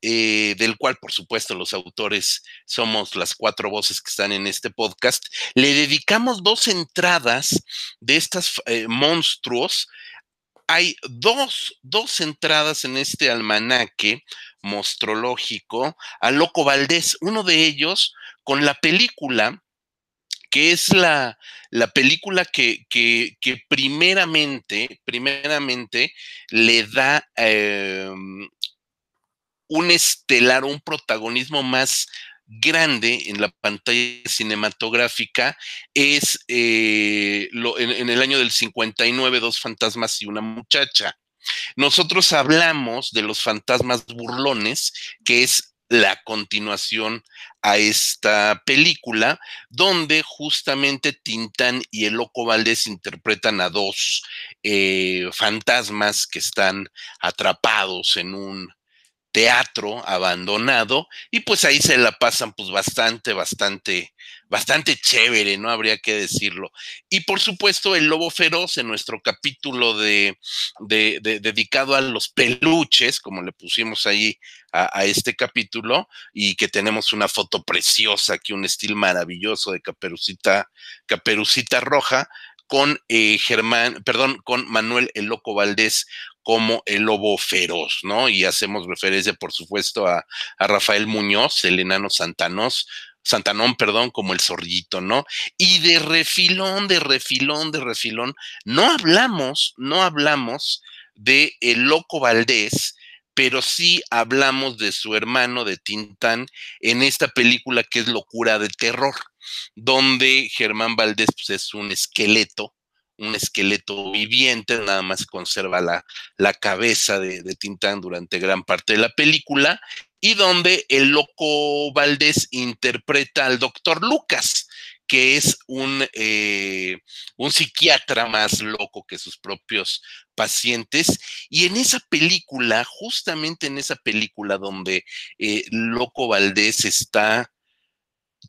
eh, 0.00 0.54
del 0.58 0.76
cual 0.76 0.96
por 1.00 1.10
supuesto 1.10 1.56
los 1.56 1.72
autores 1.72 2.44
somos 2.66 3.16
las 3.16 3.34
cuatro 3.34 3.68
voces 3.68 4.00
que 4.00 4.10
están 4.10 4.30
en 4.30 4.46
este 4.46 4.70
podcast, 4.70 5.24
le 5.54 5.74
dedicamos 5.74 6.44
dos 6.44 6.68
entradas 6.68 7.64
de 8.00 8.16
estos 8.16 8.62
eh, 8.66 8.86
monstruos. 8.86 9.88
Hay 10.68 10.96
dos, 11.08 11.80
dos 11.82 12.20
entradas 12.20 12.84
en 12.84 12.96
este 12.96 13.28
almanaque 13.28 14.22
monstrológico 14.62 15.96
a 16.20 16.30
Loco 16.30 16.62
Valdés, 16.62 17.16
uno 17.20 17.42
de 17.42 17.64
ellos 17.64 18.14
con 18.44 18.64
la 18.64 18.74
película 18.74 19.62
que 20.50 20.72
es 20.72 20.88
la, 20.90 21.38
película 21.94 22.44
que, 22.44 22.86
primeramente, 23.68 25.00
primeramente 25.04 26.12
le 26.50 26.84
da 26.84 27.24
em, 27.36 28.48
un 29.68 29.90
estelar, 29.90 30.64
un 30.64 30.80
protagonismo 30.80 31.62
más 31.62 32.06
grande 32.46 33.24
en 33.26 33.40
la 33.40 33.50
pantalla 33.50 34.22
cinematográfica 34.24 35.56
es 35.92 36.38
eh, 36.48 37.50
en, 37.52 37.90
en, 37.90 38.08
el 38.08 38.22
año 38.22 38.38
del 38.38 38.50
59, 38.50 39.40
Dos 39.40 39.60
fantasmas 39.60 40.22
y 40.22 40.26
una 40.26 40.40
muchacha. 40.40 41.14
Nosotros 41.76 42.32
hablamos 42.32 43.10
de 43.12 43.22
los 43.22 43.42
fantasmas 43.42 44.06
burlones, 44.06 44.92
que 45.24 45.42
es 45.42 45.74
la 45.88 46.20
continuación 46.24 47.22
a 47.62 47.78
esta 47.78 48.62
película, 48.66 49.40
donde 49.68 50.22
justamente 50.24 51.12
Tintán 51.12 51.82
y 51.90 52.04
el 52.04 52.14
Loco 52.14 52.44
Valdés 52.44 52.86
interpretan 52.86 53.60
a 53.60 53.70
dos 53.70 54.22
eh, 54.62 55.28
fantasmas 55.32 56.26
que 56.26 56.38
están 56.38 56.88
atrapados 57.20 58.16
en 58.16 58.34
un 58.34 58.68
teatro 59.32 60.06
abandonado 60.06 61.06
y 61.30 61.40
pues 61.40 61.64
ahí 61.64 61.78
se 61.78 61.98
la 61.98 62.12
pasan 62.12 62.52
pues 62.52 62.70
bastante, 62.70 63.32
bastante, 63.32 64.14
bastante 64.48 64.96
chévere, 64.96 65.58
¿no? 65.58 65.70
Habría 65.70 65.98
que 65.98 66.14
decirlo. 66.14 66.70
Y 67.08 67.20
por 67.20 67.40
supuesto 67.40 67.94
el 67.94 68.06
lobo 68.06 68.30
feroz 68.30 68.78
en 68.78 68.88
nuestro 68.88 69.20
capítulo 69.20 69.96
de, 69.96 70.38
de, 70.80 71.20
dedicado 71.40 71.94
a 71.94 72.00
los 72.00 72.28
peluches, 72.28 73.20
como 73.20 73.42
le 73.42 73.52
pusimos 73.52 74.06
ahí 74.06 74.38
a, 74.72 75.04
este 75.04 75.34
capítulo 75.34 76.08
y 76.32 76.54
que 76.54 76.68
tenemos 76.68 77.12
una 77.12 77.28
foto 77.28 77.62
preciosa 77.62 78.34
aquí, 78.34 78.52
un 78.52 78.64
estilo 78.64 78.96
maravilloso 78.96 79.72
de 79.72 79.80
Caperucita, 79.80 80.70
Caperucita 81.06 81.80
Roja 81.80 82.28
con 82.66 83.00
eh, 83.08 83.38
perdón, 84.04 84.40
con 84.44 84.70
Manuel 84.70 85.10
el 85.14 85.24
Loco 85.24 85.54
Valdés 85.54 86.06
como 86.48 86.82
el 86.86 87.02
lobo 87.02 87.36
feroz, 87.36 88.00
¿no? 88.04 88.30
Y 88.30 88.46
hacemos 88.46 88.86
referencia, 88.86 89.34
por 89.34 89.52
supuesto, 89.52 90.06
a, 90.06 90.24
Rafael 90.58 91.06
Muñoz, 91.06 91.62
el 91.66 91.78
enano 91.78 92.08
Santanós, 92.08 92.88
Santanón, 93.28 93.76
perdón, 93.76 94.10
como 94.10 94.32
el 94.32 94.40
zorrito, 94.40 95.02
¿no? 95.02 95.26
Y 95.58 95.80
de 95.80 95.98
refilón, 95.98 96.88
de 96.88 96.98
refilón, 96.98 97.72
de 97.72 97.80
refilón, 97.80 98.34
no 98.64 98.90
hablamos, 98.90 99.74
no 99.76 100.02
hablamos 100.02 100.82
de 101.14 101.54
el 101.60 101.82
loco 101.82 102.20
Valdés, 102.20 102.96
pero 103.34 103.60
sí 103.60 104.02
hablamos 104.10 104.78
de 104.78 104.92
su 104.92 105.14
hermano 105.14 105.64
de 105.64 105.76
Tintán 105.76 106.46
en 106.80 107.02
esta 107.02 107.28
película 107.28 107.84
que 107.84 107.98
es 108.00 108.08
Locura 108.08 108.58
de 108.58 108.70
Terror, 108.70 109.14
donde 109.74 110.48
Germán 110.50 110.96
Valdés 110.96 111.28
pues, 111.36 111.50
es 111.50 111.74
un 111.74 111.92
esqueleto 111.92 112.74
un 113.18 113.34
esqueleto 113.34 114.10
viviente, 114.12 114.78
nada 114.78 115.02
más 115.02 115.26
conserva 115.26 115.80
la, 115.80 116.04
la 116.36 116.54
cabeza 116.54 117.18
de, 117.18 117.42
Tintán 117.56 118.00
durante 118.00 118.38
gran 118.38 118.62
parte 118.62 118.94
de 118.94 119.00
la 119.00 119.08
película, 119.10 119.80
y 120.20 120.34
donde 120.34 120.84
el 120.88 121.10
loco 121.10 121.92
Valdés 121.92 122.48
interpreta 122.50 123.46
al 123.46 123.58
doctor 123.58 124.02
Lucas, 124.02 124.68
que 125.06 125.36
es 125.36 125.58
un, 125.66 126.06
eh, 126.12 126.98
un 127.36 127.50
psiquiatra 127.50 128.26
más 128.26 128.60
loco 128.60 129.04
que 129.06 129.18
sus 129.18 129.38
propios 129.38 130.02
pacientes. 130.34 131.18
Y 131.48 131.64
en 131.64 131.76
esa 131.76 131.98
película, 132.10 132.84
justamente 132.84 133.66
en 133.68 133.78
esa 133.78 133.96
película 133.96 134.58
donde 134.58 135.04
eh, 135.38 135.64
Loco 135.70 136.28
Valdés 136.28 136.84
está 136.84 137.50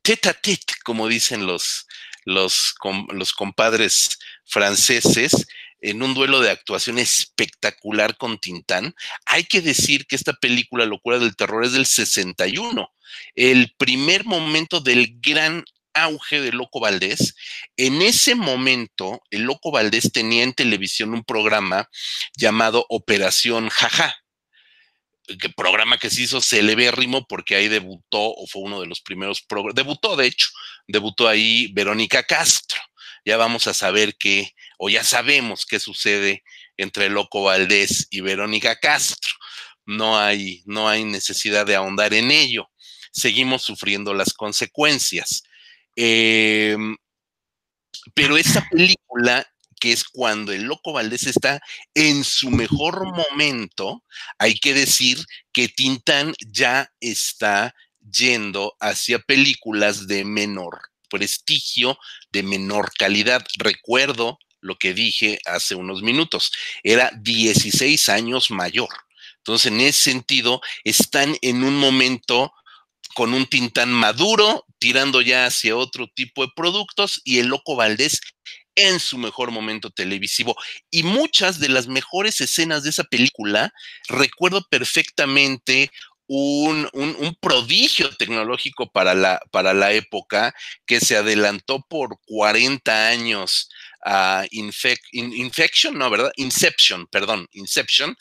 tete 0.01 0.29
a 0.29 0.34
tete, 0.34 0.73
como 0.84 1.08
dicen 1.08 1.45
los, 1.45 1.88
los, 2.25 2.75
los 3.13 3.34
compadres 3.34 4.19
franceses 4.45 5.47
en 5.81 6.03
un 6.03 6.13
duelo 6.13 6.41
de 6.41 6.51
actuación 6.51 6.99
espectacular 6.99 8.17
con 8.17 8.37
Tintán. 8.39 8.93
Hay 9.25 9.43
que 9.43 9.61
decir 9.61 10.05
que 10.05 10.15
esta 10.15 10.33
película, 10.33 10.85
Locura 10.85 11.19
del 11.19 11.35
Terror, 11.35 11.63
es 11.63 11.73
del 11.73 11.85
61, 11.85 12.89
el 13.35 13.73
primer 13.77 14.25
momento 14.25 14.79
del 14.81 15.19
gran 15.21 15.63
auge 15.93 16.41
de 16.41 16.51
Loco 16.51 16.79
Valdés. 16.79 17.35
En 17.75 18.01
ese 18.01 18.35
momento, 18.35 19.21
el 19.31 19.43
Loco 19.43 19.71
Valdés 19.71 20.11
tenía 20.11 20.43
en 20.43 20.53
televisión 20.53 21.13
un 21.13 21.23
programa 21.23 21.89
llamado 22.35 22.85
Operación 22.89 23.69
Jaja 23.69 24.15
programa 25.55 25.97
que 25.97 26.09
se 26.09 26.23
hizo 26.23 26.41
celebérrimo 26.41 27.25
porque 27.27 27.55
ahí 27.55 27.67
debutó 27.67 28.33
o 28.33 28.47
fue 28.47 28.63
uno 28.63 28.81
de 28.81 28.87
los 28.87 29.01
primeros 29.01 29.41
programas, 29.41 29.75
debutó 29.75 30.15
de 30.15 30.27
hecho, 30.27 30.47
debutó 30.87 31.27
ahí 31.27 31.71
Verónica 31.73 32.23
Castro. 32.23 32.79
Ya 33.29 33.37
vamos 33.37 33.67
a 33.67 33.75
saber 33.75 34.15
qué, 34.17 34.55
o 34.79 34.89
ya 34.89 35.03
sabemos 35.03 35.67
qué 35.67 35.79
sucede 35.79 36.43
entre 36.77 37.09
Loco 37.09 37.43
Valdés 37.43 38.07
y 38.09 38.21
Verónica 38.21 38.79
Castro. 38.79 39.31
No 39.85 40.17
hay, 40.17 40.63
no 40.65 40.89
hay 40.89 41.03
necesidad 41.03 41.67
de 41.67 41.75
ahondar 41.75 42.15
en 42.15 42.31
ello. 42.31 42.71
Seguimos 43.11 43.61
sufriendo 43.61 44.15
las 44.15 44.33
consecuencias. 44.33 45.43
Em, 45.95 46.97
pero 48.15 48.35
esta 48.35 48.67
película 48.67 49.47
que 49.79 49.91
es 49.91 50.05
cuando 50.05 50.51
el 50.51 50.63
Loco 50.63 50.91
Valdés 50.91 51.27
está 51.27 51.61
en 51.93 52.23
su 52.23 52.49
mejor 52.49 53.05
momento, 53.15 54.03
hay 54.39 54.55
que 54.55 54.73
decir 54.73 55.23
que 55.53 55.67
Tintán 55.67 56.33
ya 56.47 56.91
está 56.99 57.75
yendo 58.01 58.75
hacia 58.79 59.19
películas 59.19 60.07
de 60.07 60.25
menor 60.25 60.89
prestigio, 61.09 61.97
de 62.31 62.43
menor 62.43 62.91
calidad. 62.97 63.45
Recuerdo 63.57 64.39
lo 64.61 64.75
que 64.77 64.93
dije 64.93 65.39
hace 65.45 65.75
unos 65.75 66.01
minutos, 66.01 66.51
era 66.83 67.11
16 67.21 68.09
años 68.09 68.51
mayor. 68.51 68.89
Entonces, 69.37 69.71
en 69.71 69.81
ese 69.81 70.11
sentido, 70.11 70.61
están 70.83 71.35
en 71.41 71.63
un 71.63 71.75
momento 71.75 72.51
con 73.15 73.33
un 73.33 73.47
Tintán 73.47 73.91
maduro, 73.91 74.65
tirando 74.77 75.21
ya 75.21 75.45
hacia 75.45 75.75
otro 75.75 76.07
tipo 76.07 76.45
de 76.45 76.51
productos, 76.55 77.21
y 77.23 77.39
el 77.39 77.47
Loco 77.47 77.75
Valdés 77.75 78.21
en 78.75 78.99
su 78.99 79.17
mejor 79.17 79.51
momento 79.51 79.89
televisivo. 79.89 80.55
Y 80.89 81.03
muchas 81.03 81.59
de 81.59 81.69
las 81.69 81.87
mejores 81.87 82.39
escenas 82.39 82.83
de 82.83 82.91
esa 82.91 83.03
película, 83.03 83.73
recuerdo 84.07 84.65
perfectamente 84.69 85.91
un, 86.29 87.37
prodigio 87.41 88.15
tecnológico 88.15 88.91
para 88.91 89.15
la, 89.15 89.41
para 89.51 89.73
la 89.73 89.93
época 89.93 90.53
que 90.85 90.99
se 90.99 91.17
adelantó 91.17 91.85
por 91.89 92.19
40 92.27 93.07
años 93.07 93.69
a 94.05 94.45
Infection, 94.51 95.97
no, 95.97 96.09
¿verdad? 96.09 96.31
Inception, 96.37 97.07
perdón, 97.07 97.47
Inception, 97.53 98.15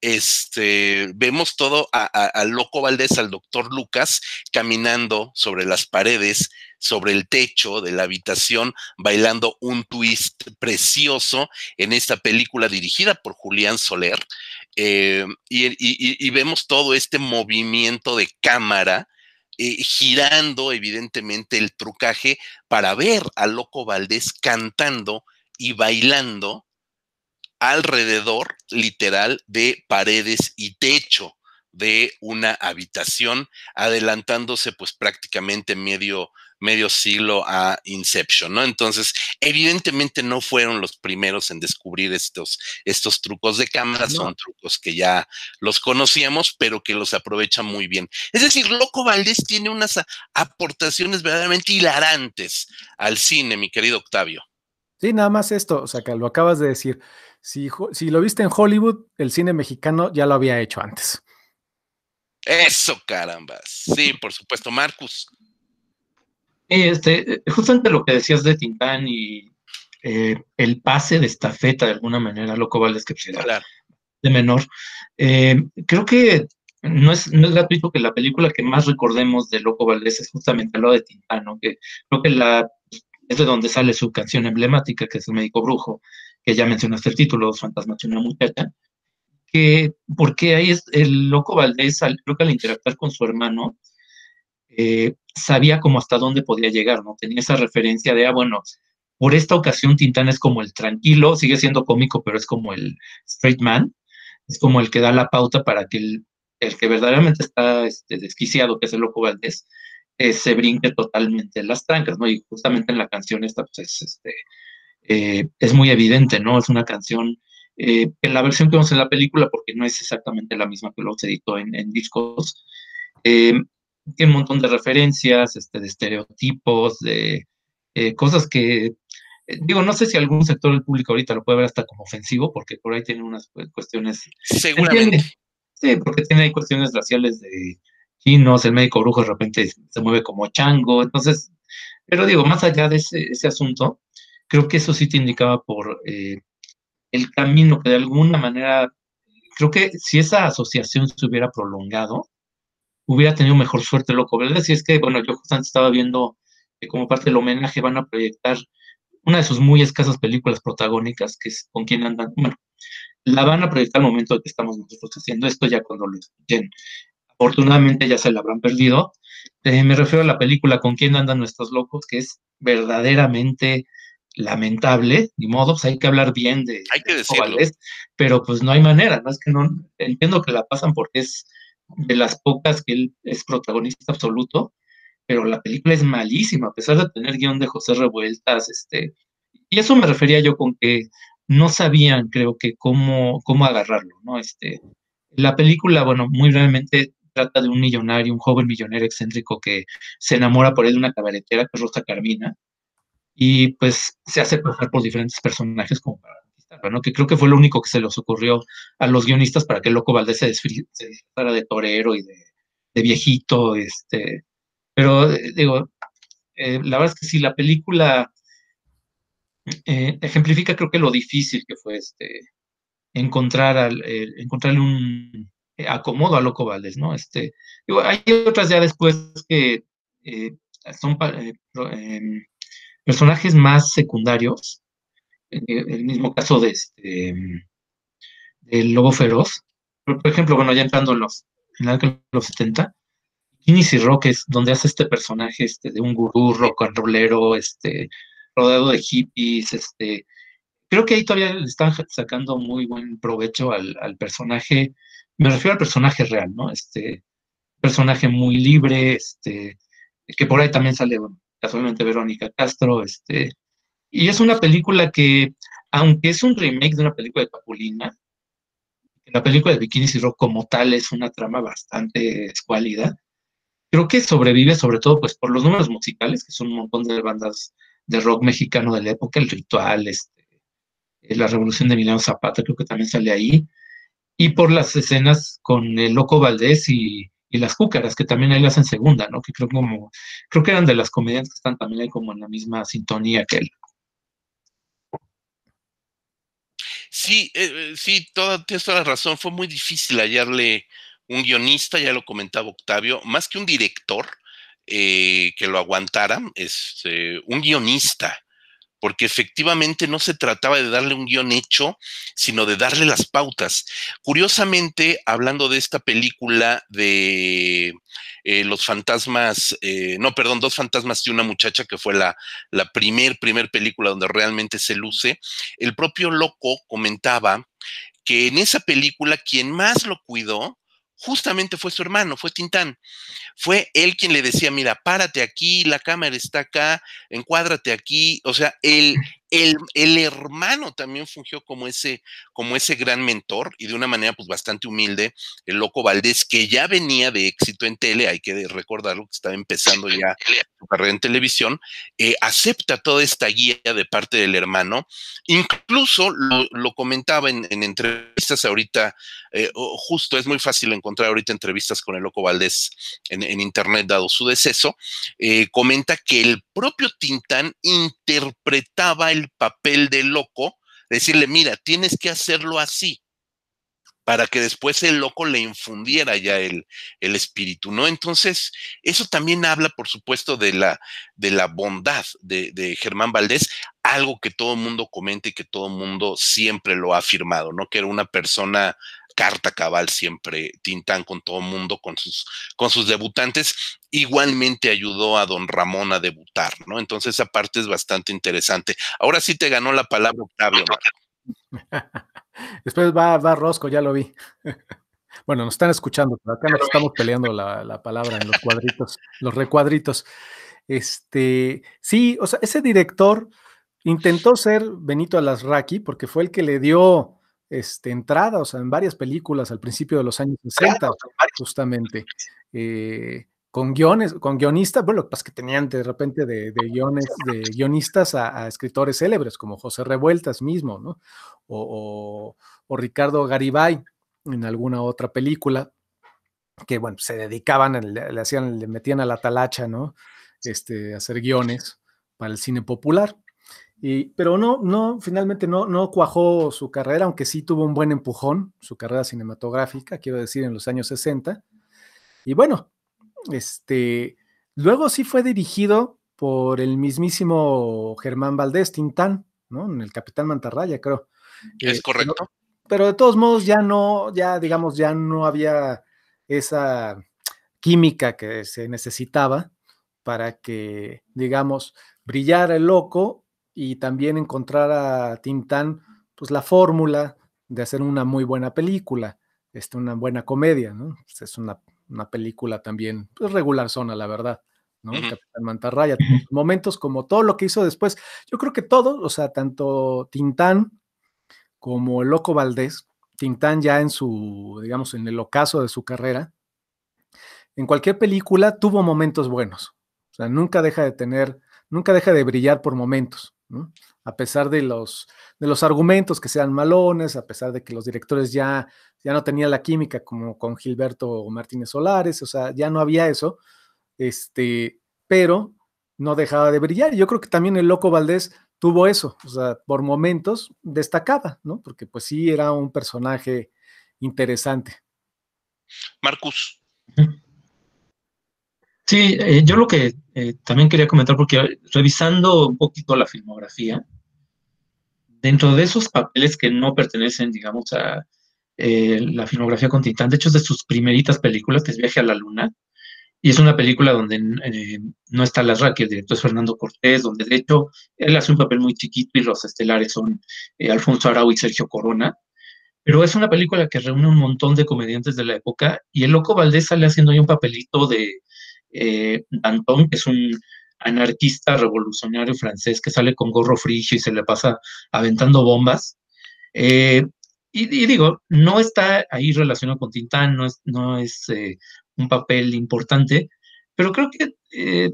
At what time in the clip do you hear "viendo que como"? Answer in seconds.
155.90-157.08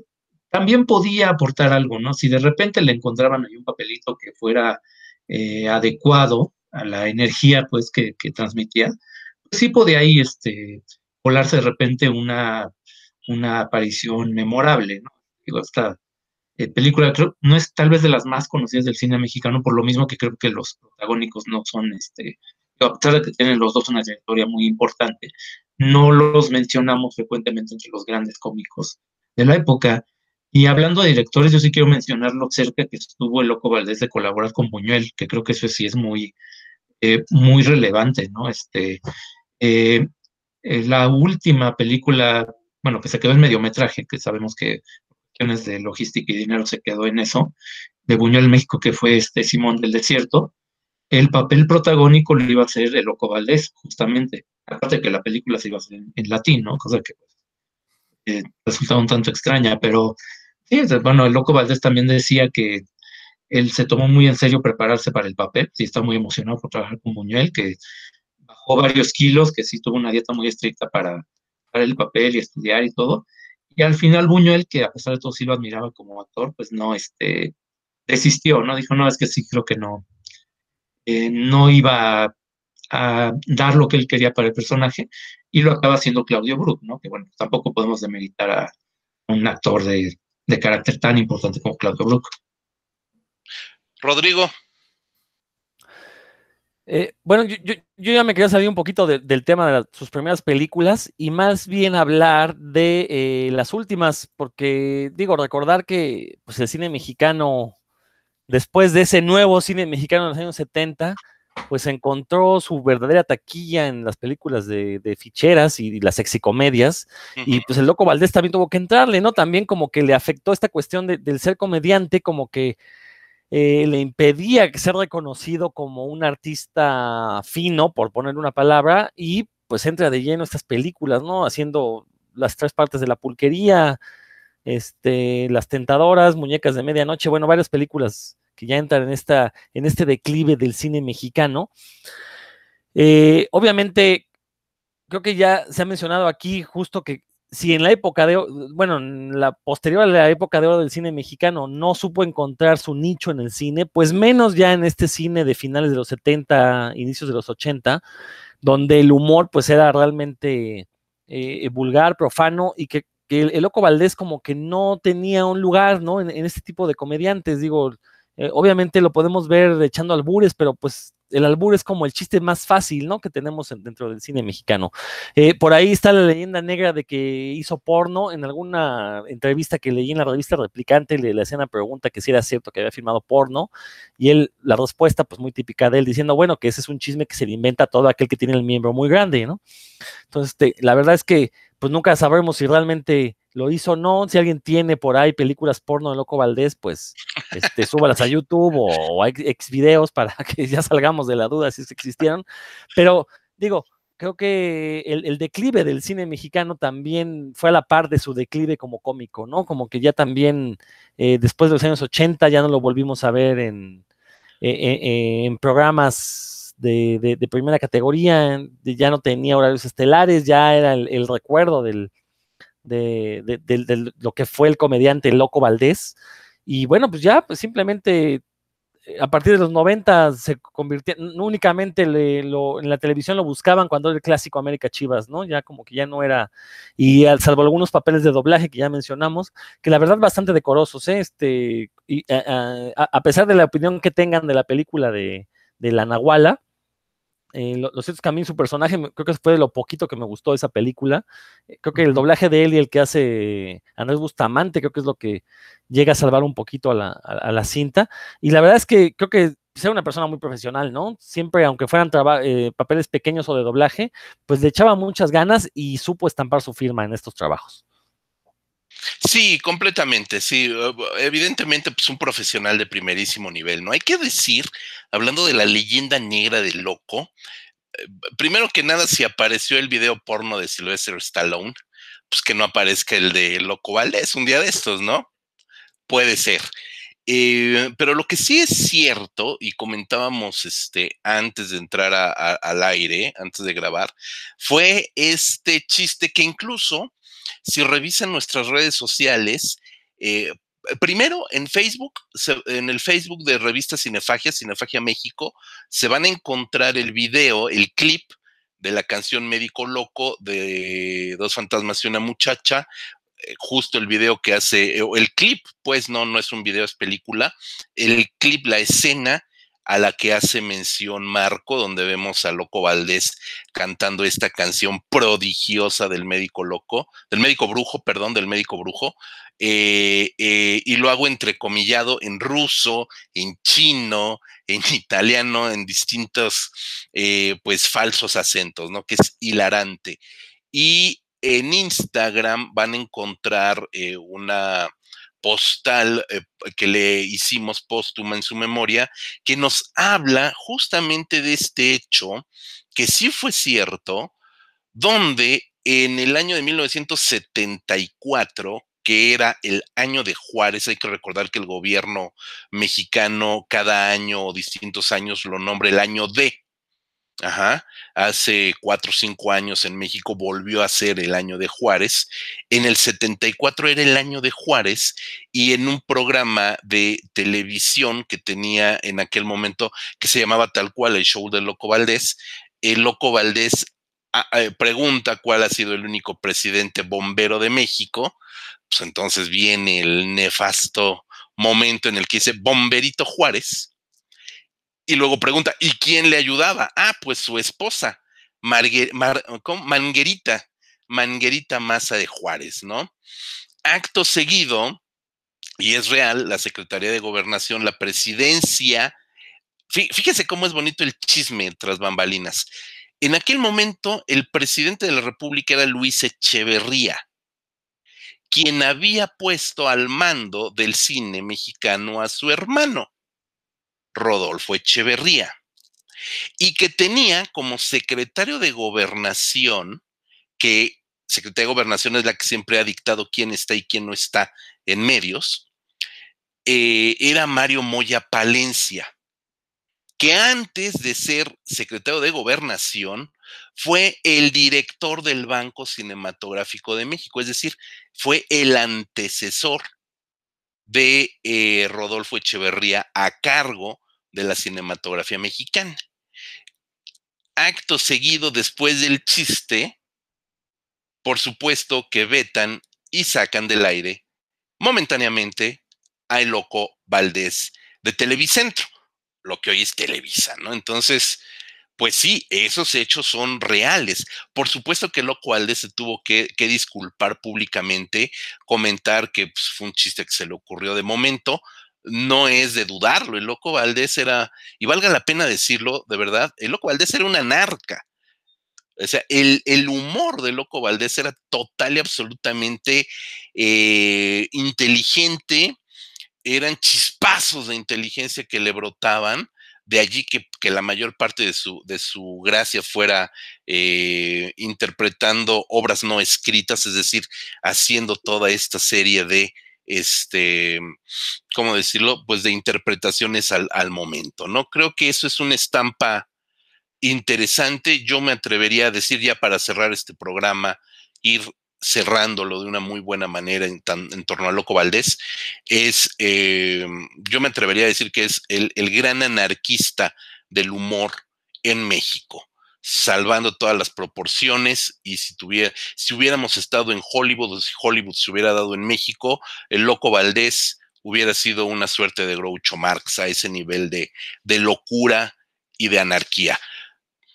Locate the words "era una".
487.15-487.43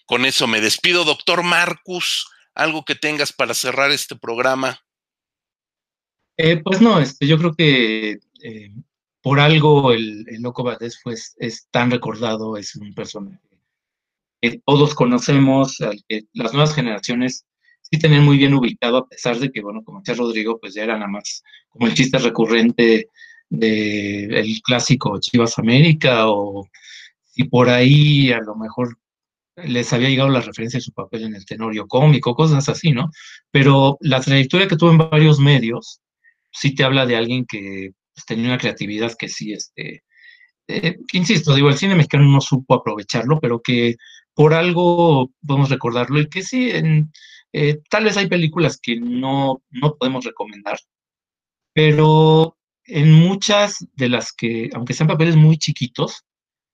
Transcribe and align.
Con 0.05 0.23
eso 0.23 0.47
me 0.47 0.61
despido, 0.61 1.03
doctor 1.03 1.43
Marcus. 1.43 2.29
¿Algo 2.55 2.85
que 2.85 2.95
tengas 2.95 3.33
para 3.33 3.53
cerrar 3.53 3.91
este 3.91 4.15
programa? 4.15 4.79
Eh, 6.37 6.61
pues 6.63 6.79
no, 6.79 7.01
este, 7.01 7.27
yo 7.27 7.37
creo 7.37 7.53
que 7.53 8.19
eh, 8.41 8.71
por 9.21 9.41
algo 9.41 9.91
el, 9.91 10.25
el, 10.29 10.41
Loco 10.41 10.63
Valdés 10.63 11.01
pues, 11.03 11.35
es 11.39 11.67
tan 11.71 11.91
recordado, 11.91 12.55
es 12.55 12.73
un 12.77 12.93
personaje 12.93 13.50
todos 14.65 14.95
conocemos, 14.95 15.77
que 16.07 16.23
las 16.33 16.53
nuevas 16.53 16.73
generaciones 16.73 17.45
sí 17.81 17.99
tener 17.99 18.21
muy 18.21 18.37
bien 18.37 18.53
ubicado, 18.53 18.97
a 18.97 19.07
pesar 19.07 19.37
de 19.39 19.51
que, 19.51 19.61
bueno, 19.61 19.83
como 19.83 19.99
decía 19.99 20.15
Rodrigo, 20.15 20.59
pues 20.59 20.73
ya 20.73 20.83
era 20.83 20.95
nada 20.95 21.07
más 21.09 21.43
como 21.69 21.87
el 21.87 21.93
chiste 21.93 22.17
recurrente 22.17 23.07
del 23.49 24.33
el 24.33 24.61
clásico 24.63 25.19
Chivas 25.19 25.59
América, 25.59 26.29
o 26.29 26.67
si 27.23 27.43
por 27.45 27.69
ahí 27.69 28.31
a 28.31 28.39
lo 28.39 28.55
mejor 28.55 28.97
les 29.57 29.91
había 29.93 30.09
llegado 30.09 30.29
la 30.29 30.41
referencia 30.41 30.77
de 30.77 30.83
su 30.83 30.93
papel 30.93 31.23
en 31.23 31.35
el 31.35 31.45
tenorio 31.45 31.87
cómico, 31.87 32.35
cosas 32.35 32.67
así, 32.69 32.91
¿no? 32.91 33.11
Pero 33.51 33.97
la 34.01 34.21
trayectoria 34.21 34.67
que 34.67 34.77
tuvo 34.77 34.91
en 34.91 34.97
varios 34.97 35.39
medios 35.39 36.01
sí 36.51 36.73
te 36.73 36.83
habla 36.83 37.05
de 37.05 37.15
alguien 37.15 37.45
que 37.45 37.91
pues, 38.13 38.25
tenía 38.25 38.47
una 38.47 38.57
creatividad 38.57 39.13
que 39.17 39.29
sí, 39.29 39.53
este, 39.53 40.03
eh, 40.67 40.97
insisto, 41.13 41.53
digo, 41.53 41.69
el 41.69 41.77
cine 41.77 41.95
mexicano 41.95 42.25
no 42.25 42.41
supo 42.41 42.75
aprovecharlo, 42.75 43.39
pero 43.39 43.61
que 43.61 43.95
por 44.33 44.53
algo 44.53 45.31
podemos 45.45 45.69
recordarlo 45.69 46.19
y 46.19 46.29
que 46.29 46.43
sí, 46.43 46.71
en, 46.71 47.11
eh, 47.53 47.81
tal 47.89 48.05
vez 48.05 48.17
hay 48.17 48.27
películas 48.27 48.79
que 48.81 48.97
no, 48.97 49.61
no 49.69 49.95
podemos 49.95 50.25
recomendar, 50.25 50.79
pero 51.73 52.57
en 52.85 53.11
muchas 53.11 53.85
de 53.93 54.09
las 54.09 54.33
que, 54.33 54.69
aunque 54.73 54.93
sean 54.93 55.07
papeles 55.07 55.35
muy 55.35 55.57
chiquitos, 55.57 56.25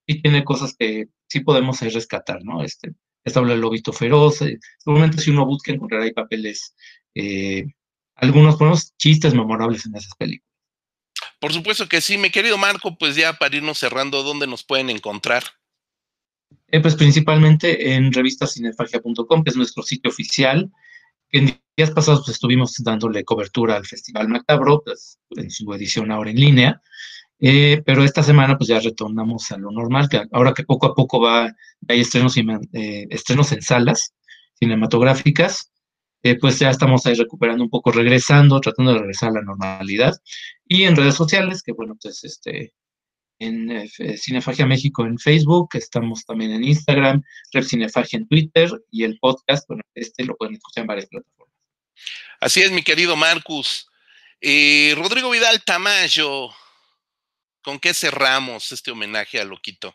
sí 0.08 0.22
tiene 0.22 0.44
cosas 0.44 0.76
que 0.78 1.08
sí 1.28 1.42
podemos 1.42 1.82
rescatar, 1.82 2.44
¿no? 2.44 2.64
Este, 2.64 2.94
esta 3.24 3.40
habla 3.40 3.54
del 3.54 3.62
lobito 3.62 3.92
feroz, 3.92 4.42
eh, 4.42 4.58
seguramente 4.78 5.22
si 5.22 5.32
uno 5.32 5.46
busca 5.46 5.72
encontrará 5.72 6.06
ahí 6.06 6.14
papeles, 6.14 6.76
eh, 7.14 7.66
algunos 8.16 8.58
buenos 8.58 8.96
chistes 8.98 9.34
memorables 9.34 9.86
en 9.86 9.96
esas 9.96 10.16
películas. 10.16 10.48
Por 11.40 11.54
supuesto 11.54 11.88
que 11.88 12.02
sí, 12.02 12.18
mi 12.18 12.32
querido 12.32 12.58
Marco, 12.58 12.98
pues 12.98 13.16
ya 13.16 13.34
para 13.34 13.56
irnos 13.56 13.78
cerrando, 13.78 14.24
¿dónde 14.24 14.48
nos 14.48 14.64
pueden 14.64 14.90
encontrar? 14.90 15.44
Eh, 16.70 16.82
pues 16.82 16.96
principalmente 16.96 17.94
en 17.94 18.12
revistacinefagia.com, 18.12 19.44
que 19.44 19.50
es 19.50 19.56
nuestro 19.56 19.84
sitio 19.84 20.10
oficial. 20.10 20.70
En 21.32 21.60
días 21.78 21.92
pasados 21.92 22.22
pues, 22.26 22.36
estuvimos 22.36 22.74
dándole 22.84 23.24
cobertura 23.24 23.76
al 23.78 23.86
Festival 23.86 24.28
Macabro, 24.28 24.82
pues, 24.84 25.18
en 25.38 25.50
su 25.50 25.72
edición 25.74 26.12
ahora 26.12 26.32
en 26.32 26.38
línea. 26.38 26.82
Eh, 27.40 27.82
pero 27.86 28.04
esta 28.04 28.24
semana 28.24 28.58
pues 28.58 28.68
ya 28.68 28.80
retornamos 28.80 29.52
a 29.52 29.58
lo 29.58 29.72
normal, 29.72 30.10
que 30.10 30.24
ahora 30.32 30.54
que 30.54 30.64
poco 30.64 30.88
a 30.88 30.96
poco 30.96 31.22
va, 31.22 31.54
hay 31.88 32.00
estrenos, 32.02 32.36
eh, 32.38 33.08
estrenos 33.12 33.52
en 33.52 33.62
salas 33.62 34.14
cinematográficas, 34.56 35.72
pues 36.42 36.60
ya 36.60 36.70
estamos 36.72 37.06
ahí 37.06 37.14
recuperando 37.14 37.64
un 37.64 37.70
poco, 37.70 37.92
regresando, 37.92 38.60
tratando 38.60 38.92
de 38.92 39.00
regresar 39.00 39.30
a 39.30 39.34
la 39.34 39.42
normalidad. 39.44 40.14
Y 40.66 40.84
en 40.84 40.96
redes 40.98 41.16
sociales, 41.16 41.62
que 41.64 41.72
bueno, 41.72 41.96
pues 42.02 42.24
este, 42.26 42.74
en 43.40 43.88
Cinefagia 44.18 44.66
México 44.66 45.06
en 45.06 45.18
Facebook, 45.18 45.70
estamos 45.74 46.26
también 46.26 46.52
en 46.52 46.64
Instagram, 46.64 47.24
Rep 47.54 47.64
Cinefagia 47.64 48.18
en 48.18 48.28
Twitter 48.28 48.70
y 48.92 49.04
el 49.04 49.18
podcast, 49.20 49.68
bueno, 49.68 49.84
este 49.94 50.26
lo 50.26 50.36
pueden 50.36 50.56
escuchar 50.56 50.82
en 50.82 50.88
varias 50.88 51.08
plataformas. 51.08 51.56
Así 52.40 52.62
es, 52.62 52.72
mi 52.72 52.84
querido 52.84 53.16
Marcus. 53.16 53.88
Rodrigo 54.42 55.32
Vidal 55.32 55.64
Tamayo, 55.64 56.52
¿Con 57.68 57.80
qué 57.80 57.94
cerramos 57.94 58.72
este 58.72 58.92
homenaje 58.92 59.42
a 59.42 59.44
Loquito? 59.44 59.94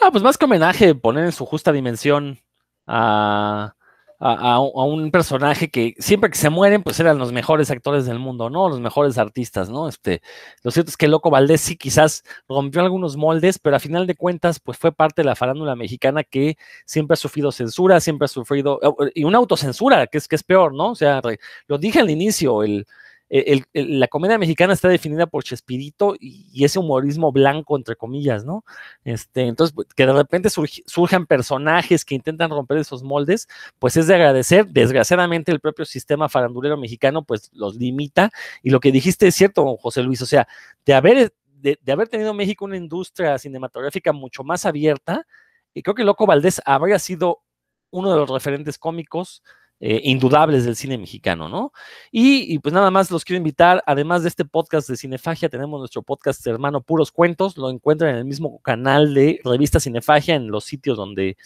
Ah, 0.00 0.12
pues 0.12 0.22
más 0.22 0.38
que 0.38 0.44
homenaje, 0.44 0.94
poner 0.94 1.24
en 1.24 1.32
su 1.32 1.44
justa 1.44 1.72
dimensión 1.72 2.38
a, 2.86 3.74
un 4.20 5.10
personaje 5.10 5.70
que 5.70 5.94
siempre 5.98 6.30
que 6.30 6.36
se 6.36 6.50
mueren, 6.50 6.82
pues 6.82 7.00
eran 7.00 7.18
los 7.18 7.32
mejores 7.32 7.70
actores 7.70 8.04
del 8.04 8.18
mundo, 8.18 8.50
¿no? 8.50 8.68
Los 8.68 8.80
mejores 8.80 9.16
artistas, 9.16 9.70
¿no? 9.70 9.88
Este, 9.88 10.20
lo 10.62 10.70
cierto 10.70 10.90
es 10.90 10.96
que 10.96 11.08
Loco 11.08 11.30
Valdés 11.30 11.62
sí 11.62 11.76
quizás 11.76 12.22
rompió 12.48 12.82
algunos 12.82 13.16
moldes, 13.16 13.58
pero 13.58 13.76
a 13.76 13.80
final 13.80 14.06
de 14.06 14.14
cuentas, 14.14 14.60
pues 14.60 14.78
fue 14.78 14.92
parte 14.92 15.22
de 15.22 15.26
la 15.26 15.36
farándula 15.36 15.74
mexicana 15.74 16.22
que 16.22 16.56
siempre 16.84 17.14
ha 17.14 17.16
sufrido 17.16 17.50
censura, 17.50 18.00
siempre 18.00 18.26
ha 18.26 18.28
sufrido, 18.28 18.78
y 19.14 19.24
una 19.24 19.38
autocensura, 19.38 20.06
que 20.06 20.18
es, 20.18 20.28
que 20.28 20.36
es 20.36 20.42
peor, 20.42 20.74
¿no? 20.74 20.90
O 20.90 20.94
sea, 20.94 21.22
lo 21.66 21.78
dije 21.78 22.00
al 22.00 22.10
inicio, 22.10 22.62
el, 22.62 22.86
la 23.30 24.08
comedia 24.08 24.38
mexicana 24.38 24.72
está 24.72 24.88
definida 24.88 25.26
por 25.26 25.44
Chespirito 25.44 26.16
y, 26.18 26.64
ese 26.64 26.80
humorismo 26.80 27.30
blanco, 27.30 27.76
entre 27.76 27.94
comillas, 27.94 28.44
¿no? 28.44 28.64
Este, 29.04 29.42
entonces, 29.42 29.72
pues, 29.72 29.86
que 29.94 30.04
de 30.04 30.12
repente 30.12 30.50
surjan 30.50 31.26
personajes 31.26 32.04
que 32.04 32.16
intentan 32.16 32.50
romper 32.50 32.78
esos 32.78 33.04
moldes, 33.04 33.48
pues 33.78 33.96
es 33.96 34.08
de 34.08 34.16
agradecer. 34.16 34.66
Desgraciadamente, 34.66 35.52
el 35.52 35.60
propio 35.60 35.84
sistema 35.84 36.28
farandulero 36.28 36.76
mexicano, 36.76 37.22
pues 37.22 37.50
los 37.52 37.76
limita. 37.76 38.30
Y 38.64 38.70
lo 38.70 38.80
que 38.80 38.90
dijiste 38.90 39.28
es 39.28 39.36
cierto, 39.36 39.76
José 39.76 40.02
Luis, 40.02 40.20
o 40.22 40.26
sea, 40.26 40.48
de 40.84 40.94
haber, 40.94 41.32
de, 41.54 41.78
haber 41.92 42.08
tenido 42.08 42.34
México 42.34 42.64
una 42.64 42.76
industria 42.76 43.38
cinematográfica 43.38 44.12
mucho 44.12 44.42
más 44.42 44.66
abierta, 44.66 45.24
y 45.72 45.82
creo 45.82 45.94
que 45.94 46.02
Loco 46.02 46.26
Valdés 46.26 46.60
habría 46.64 46.98
sido 46.98 47.42
uno 47.90 48.10
de 48.10 48.18
los 48.18 48.30
referentes 48.30 48.76
cómicos 48.76 49.44
eh, 49.80 50.00
indudables 50.04 50.64
del 50.66 50.76
cine 50.76 50.98
mexicano, 50.98 51.48
¿no? 51.48 51.72
Y, 52.12 52.58
pues 52.58 52.74
nada 52.74 52.90
más 52.90 53.10
los 53.10 53.24
quiero 53.24 53.38
invitar, 53.38 53.82
además 53.86 54.22
de 54.22 54.28
este 54.28 54.44
podcast 54.44 54.88
de 54.88 54.96
Cinefagia, 54.98 55.48
tenemos 55.48 55.78
nuestro 55.78 56.02
podcast 56.02 56.46
hermano 56.46 56.82
Puros 56.82 57.10
Cuentos, 57.10 57.56
lo 57.56 57.70
encuentran 57.70 58.10
en 58.10 58.16
el 58.16 58.24
mismo 58.26 58.60
canal 58.60 59.14
de 59.14 59.40
Revista 59.42 59.80
Cinefagia, 59.80 60.34
en 60.34 60.48
los 60.48 60.64
sitios 60.64 60.98
donde 60.98 61.38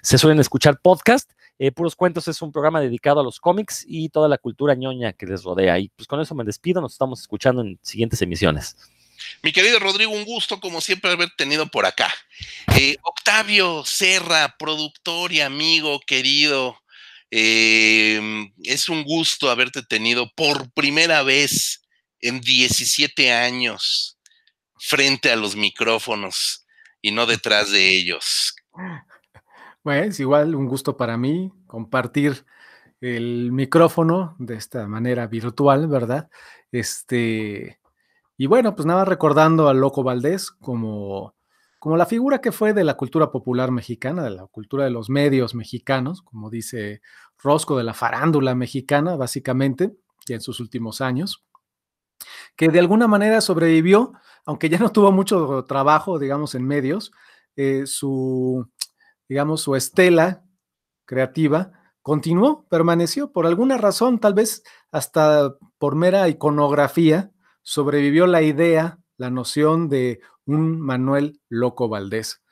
se 0.00 0.16
suelen 0.16 0.38
escuchar 0.38 0.80
podcast. 0.80 1.32
Eh, 1.58 1.72
Puros 1.72 1.96
Cuentos 1.96 2.28
es 2.28 2.40
un 2.40 2.52
programa 2.52 2.80
dedicado 2.80 3.20
a 3.20 3.24
los 3.24 3.40
cómics 3.40 3.84
y 3.86 4.08
toda 4.10 4.28
la 4.28 4.38
cultura 4.38 4.74
ñoña 4.74 5.12
que 5.12 5.26
les 5.26 5.42
rodea. 5.42 5.78
Y 5.78 5.88
pues 5.88 6.06
con 6.06 6.20
eso 6.20 6.34
me 6.34 6.44
despido, 6.44 6.80
nos 6.80 6.92
estamos 6.92 7.20
escuchando 7.20 7.62
en 7.62 7.78
siguientes 7.82 8.22
emisiones. 8.22 8.76
Mi 9.42 9.52
querido 9.52 9.78
Rodrigo, 9.78 10.12
un 10.12 10.24
gusto 10.24 10.60
como 10.60 10.80
siempre 10.80 11.10
haber 11.10 11.30
tenido 11.36 11.66
por 11.66 11.86
acá. 11.86 12.12
Eh, 12.76 12.96
Octavio 13.02 13.84
Serra, 13.84 14.56
productor 14.58 15.32
y 15.32 15.40
amigo 15.40 16.00
querido, 16.06 16.81
Em, 17.34 18.52
es 18.62 18.90
un 18.90 19.04
gusto 19.04 19.48
haberte 19.48 19.82
tenido 19.82 20.30
por 20.36 20.70
primera 20.72 21.22
vez 21.22 21.80
en 22.20 22.42
17 22.42 23.32
años 23.32 24.18
frente 24.78 25.32
a 25.32 25.36
los 25.36 25.56
micrófonos 25.56 26.66
y 27.00 27.10
no 27.10 27.24
detrás 27.24 27.70
de 27.70 27.88
ellos. 27.98 28.54
Bueno, 29.82 30.02
es 30.04 30.20
igual 30.20 30.54
un 30.54 30.68
gusto 30.68 30.98
para 30.98 31.16
mí 31.16 31.50
compartir 31.66 32.44
el 33.00 33.50
micrófono 33.50 34.36
de 34.38 34.56
esta 34.56 34.86
manera 34.86 35.26
virtual, 35.26 35.88
¿verdad? 35.88 36.28
Este, 36.70 37.80
y 38.36 38.46
bueno, 38.46 38.76
pues 38.76 38.84
nada, 38.84 39.06
recordando 39.06 39.70
al 39.70 39.78
Loco 39.78 40.02
Valdés 40.02 40.50
como, 40.50 41.34
como 41.82 41.96
la 41.96 42.06
figura 42.06 42.40
que 42.40 42.52
fue 42.52 42.74
de 42.74 42.84
la 42.84 42.94
cultura 42.96 43.32
popular 43.32 43.72
mexicana, 43.72 44.22
de 44.22 44.30
la 44.30 44.46
cultura 44.46 44.84
de 44.84 44.90
los 44.90 45.10
medios 45.10 45.56
mexicanos, 45.56 46.22
como 46.22 46.48
dice 46.48 47.02
rosco 47.42 47.76
de 47.76 47.82
la 47.82 47.92
farándula 47.92 48.54
mexicana, 48.54 49.16
básicamente, 49.16 49.92
ya 50.24 50.36
en 50.36 50.40
sus 50.40 50.60
últimos 50.60 51.00
años, 51.00 51.44
que 52.54 52.68
de 52.68 52.78
alguna 52.78 53.08
manera 53.08 53.40
sobrevivió, 53.40 54.12
aunque 54.46 54.68
ya 54.68 54.78
no 54.78 54.92
tuvo 54.92 55.10
mucho 55.10 55.64
trabajo, 55.64 56.20
digamos, 56.20 56.54
en 56.54 56.64
medios, 56.64 57.10
eh, 57.56 57.82
su, 57.86 58.64
digamos, 59.28 59.62
su 59.62 59.74
estela 59.74 60.44
creativa 61.04 61.72
continuó, 62.00 62.64
permaneció, 62.68 63.32
por 63.32 63.44
alguna 63.44 63.76
razón, 63.76 64.20
tal 64.20 64.34
vez 64.34 64.62
hasta 64.92 65.56
por 65.78 65.96
mera 65.96 66.28
iconografía, 66.28 67.32
sobrevivió 67.62 68.28
la 68.28 68.42
idea, 68.42 69.00
la 69.16 69.30
noción 69.30 69.88
de 69.88 70.20
un 70.46 70.80
Manuel 70.80 71.40
Loco 71.48 71.88
Valdés 71.88 72.42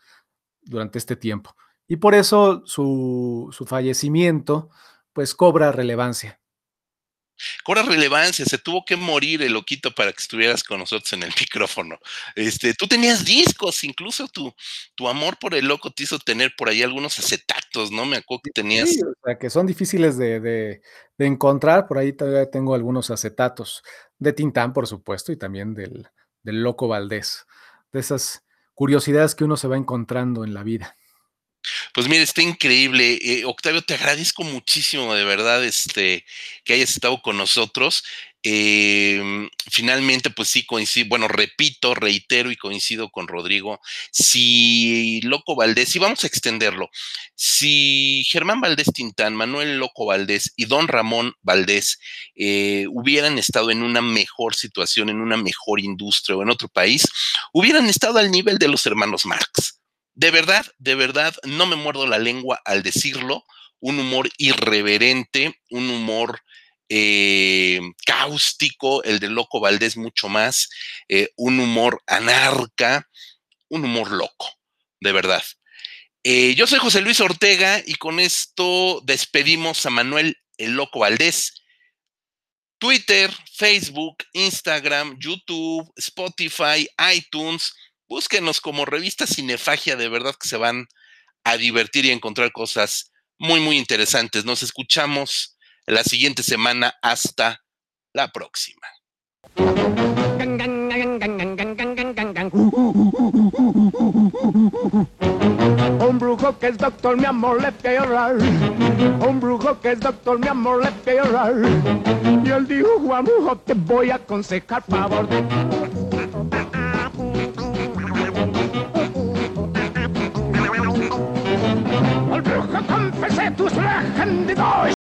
durante 0.63 0.99
este 0.99 1.17
tiempo. 1.17 1.55
Y 1.91 1.97
por 1.97 2.15
eso 2.15 2.63
su, 2.67 3.53
fallecimiento 3.67 4.71
pues 5.13 5.35
cobra 5.35 5.73
relevancia. 5.73 6.41
Cobra 7.65 7.83
relevancia, 7.83 8.45
se 8.45 8.59
tuvo 8.59 8.85
que 8.85 8.97
morir 8.97 9.43
el 9.43 9.55
loquito 9.55 9.91
para 9.91 10.13
que 10.13 10.21
estuvieras 10.21 10.63
con 10.63 10.79
nosotros 10.79 11.13
en 11.15 11.25
el 11.25 11.33
micrófono. 11.41 11.99
Este, 12.37 12.75
tú 12.75 12.87
tenías 12.87 13.25
discos, 13.25 13.83
incluso 13.83 14.29
tu, 14.29 14.55
tu 14.95 15.09
amor 15.09 15.37
por 15.41 15.55
el 15.55 15.67
loco 15.67 15.91
te 15.91 16.05
hizo 16.05 16.21
tener 16.21 16.53
por 16.57 16.69
ahí 16.69 16.83
algunos 16.85 17.19
acetatos, 17.19 17.91
¿no? 17.91 18.05
Me 18.05 18.19
acuerdo 18.19 18.43
que 18.45 18.51
tenías. 18.53 18.91
Sí, 18.91 19.01
o 19.03 19.13
sea, 19.25 19.37
que 19.37 19.51
son 19.51 19.67
difíciles 19.67 20.17
de, 20.17 20.39
de, 20.39 20.81
encontrar, 21.19 21.89
por 21.89 21.99
ahí 21.99 22.13
todavía 22.13 22.49
tengo 22.51 22.75
algunos 22.75 23.11
acetatos 23.11 23.83
de 24.19 24.33
Tintán, 24.33 24.73
por 24.73 24.87
supuesto, 24.87 25.33
y 25.33 25.37
también 25.37 25.75
del, 25.75 26.09
del 26.45 26.63
loco 26.63 26.87
Valdés, 26.87 27.47
de 27.93 28.01
esas 28.01 28.45
curiosidades 28.75 29.35
que 29.35 29.45
uno 29.45 29.57
se 29.57 29.69
va 29.69 29.77
encontrando 29.77 30.45
en 30.45 30.55
la 30.55 30.63
vida. 30.63 30.97
Pues 31.93 32.09
mire, 32.09 32.23
está 32.23 32.43
increíble. 32.43 33.19
Eh, 33.21 33.45
Octavio, 33.45 33.83
te 33.83 33.95
agradezco 33.95 34.45
muchísimo, 34.45 35.15
de 35.15 35.25
verdad, 35.25 35.65
este, 35.65 36.25
que 36.65 36.75
hayas 36.75 36.91
estado 36.91 37.21
con 37.21 37.37
nosotros. 37.37 38.05
Em, 38.43 39.51
finalmente, 39.71 40.31
pues 40.31 40.49
sí, 40.49 40.65
coincido, 40.65 41.09
bueno, 41.11 41.29
repito, 41.29 41.95
reitero 41.95 42.51
y 42.51 42.57
coincido 42.57 43.11
con 43.11 43.29
Rodrigo. 43.29 43.81
Si 44.13 45.21
Loco 45.23 45.55
Valdés, 45.57 45.95
y 45.97 45.99
vamos 45.99 46.25
a 46.25 46.27
extenderlo, 46.27 46.89
si 47.35 48.25
Germán 48.29 48.61
Valdés 48.61 48.93
Tintán, 48.95 49.37
Manuel 49.37 49.79
Loco 49.79 50.07
Valdés 50.07 50.53
y 50.57 50.67
Don 50.67 50.89
Ramón 50.89 51.35
Valdés 51.43 51.99
eh, 52.35 52.87
hubieran 52.91 53.39
estado 53.39 53.71
en 53.71 53.83
una 53.83 54.01
mejor 54.01 54.55
situación, 54.55 55.11
en 55.11 55.21
una 55.21 55.37
mejor 55.37 55.81
industria 55.81 56.37
o 56.37 56.43
en 56.43 56.51
otro 56.51 56.69
país, 56.69 57.07
hubieran 57.53 57.87
estado 57.87 58.19
al 58.19 58.31
nivel 58.31 58.59
de 58.59 58.69
los 58.69 58.87
hermanos 58.87 59.27
Marx 59.27 59.81
de 60.21 60.31
verdad, 60.31 60.67
de 60.79 60.95
verdad, 60.95 61.35
no 61.45 61.65
me 61.65 61.77
muerdo 61.77 62.07
la 62.07 62.19
lengua 62.19 62.61
al 62.67 62.83
decirlo, 62.83 63.45
un 63.81 63.99
humor 63.99 64.29
irreverente, 64.37 65.59
un 65.71 65.89
humor 65.89 66.41
eh, 66.91 67.81
cáustico, 68.05 69.03
el 69.05 69.21
de 69.21 69.29
Loco 69.29 69.61
Valdés 69.61 69.97
mucho 69.97 70.29
más, 70.29 70.69
eh, 71.09 71.31
un 71.37 71.61
humor 71.61 72.03
anarca, 72.07 73.09
un 73.69 73.85
humor 73.85 74.11
loco, 74.11 74.59
de 75.01 75.13
verdad. 75.13 75.43
Eh, 76.25 76.55
yo 76.57 76.67
soy 76.67 76.81
José 76.81 77.01
Luis 77.01 77.21
Ortega 77.21 77.81
y 77.87 77.95
con 77.95 78.19
esto 78.19 79.01
despedimos 79.05 79.87
a 79.87 79.91
Manuel 79.91 80.37
el 80.59 80.73
Loco 80.73 80.99
Valdés. 80.99 81.55
Twitter, 82.79 83.31
Facebook, 83.55 84.25
Instagram, 84.33 85.17
YouTube, 85.21 85.91
Spotify, 85.97 86.89
iTunes. 87.15 87.73
Búsquenos 88.09 88.61
como 88.61 88.85
revista 88.85 89.27
Cinefagia, 89.27 89.95
de 89.95 90.09
verdad 90.09 90.35
que 90.35 90.49
se 90.49 90.57
van 90.57 90.87
a 91.45 91.57
divertir 91.57 92.05
y 92.05 92.11
encontrar 92.11 92.51
cosas 92.53 93.13
muy, 93.39 93.61
muy 93.61 93.79
interesantes. 93.79 94.45
Nos 94.45 94.63
escuchamos 94.63 95.57
la 95.91 96.05
siguiente 96.05 96.43
semana. 96.43 96.95
Hasta 97.03 97.63
la 98.13 98.29
próxima. 98.29 98.87
Un 106.01 106.19
brujo 106.19 106.59
que 106.59 106.69
es 106.69 106.79
doctor, 106.79 107.17
mi 107.17 107.25
amor, 107.25 107.61
le 107.61 107.73
fui 107.73 107.91
llorar. 107.91 108.37
Un 108.37 109.41
brujo 109.41 109.81
que 109.81 109.93
es 109.93 110.01
doctor, 110.01 110.39
mi 110.39 110.49
amor, 110.49 110.85
le 110.85 110.91
fui 110.91 111.15
llorar. 111.15 111.55
Y 112.45 112.51
él 112.51 112.67
dijo, 112.67 112.89
Juan 113.01 113.25
Brujo, 113.25 113.57
te 113.59 113.75
voy 113.75 114.11
a 114.11 114.17
aconsejar 114.17 114.83
favor. 114.89 115.29
El 122.33 122.43
brujo 122.43 122.87
confesé 122.87 123.51
tus 123.53 123.73
legendas 123.73 124.95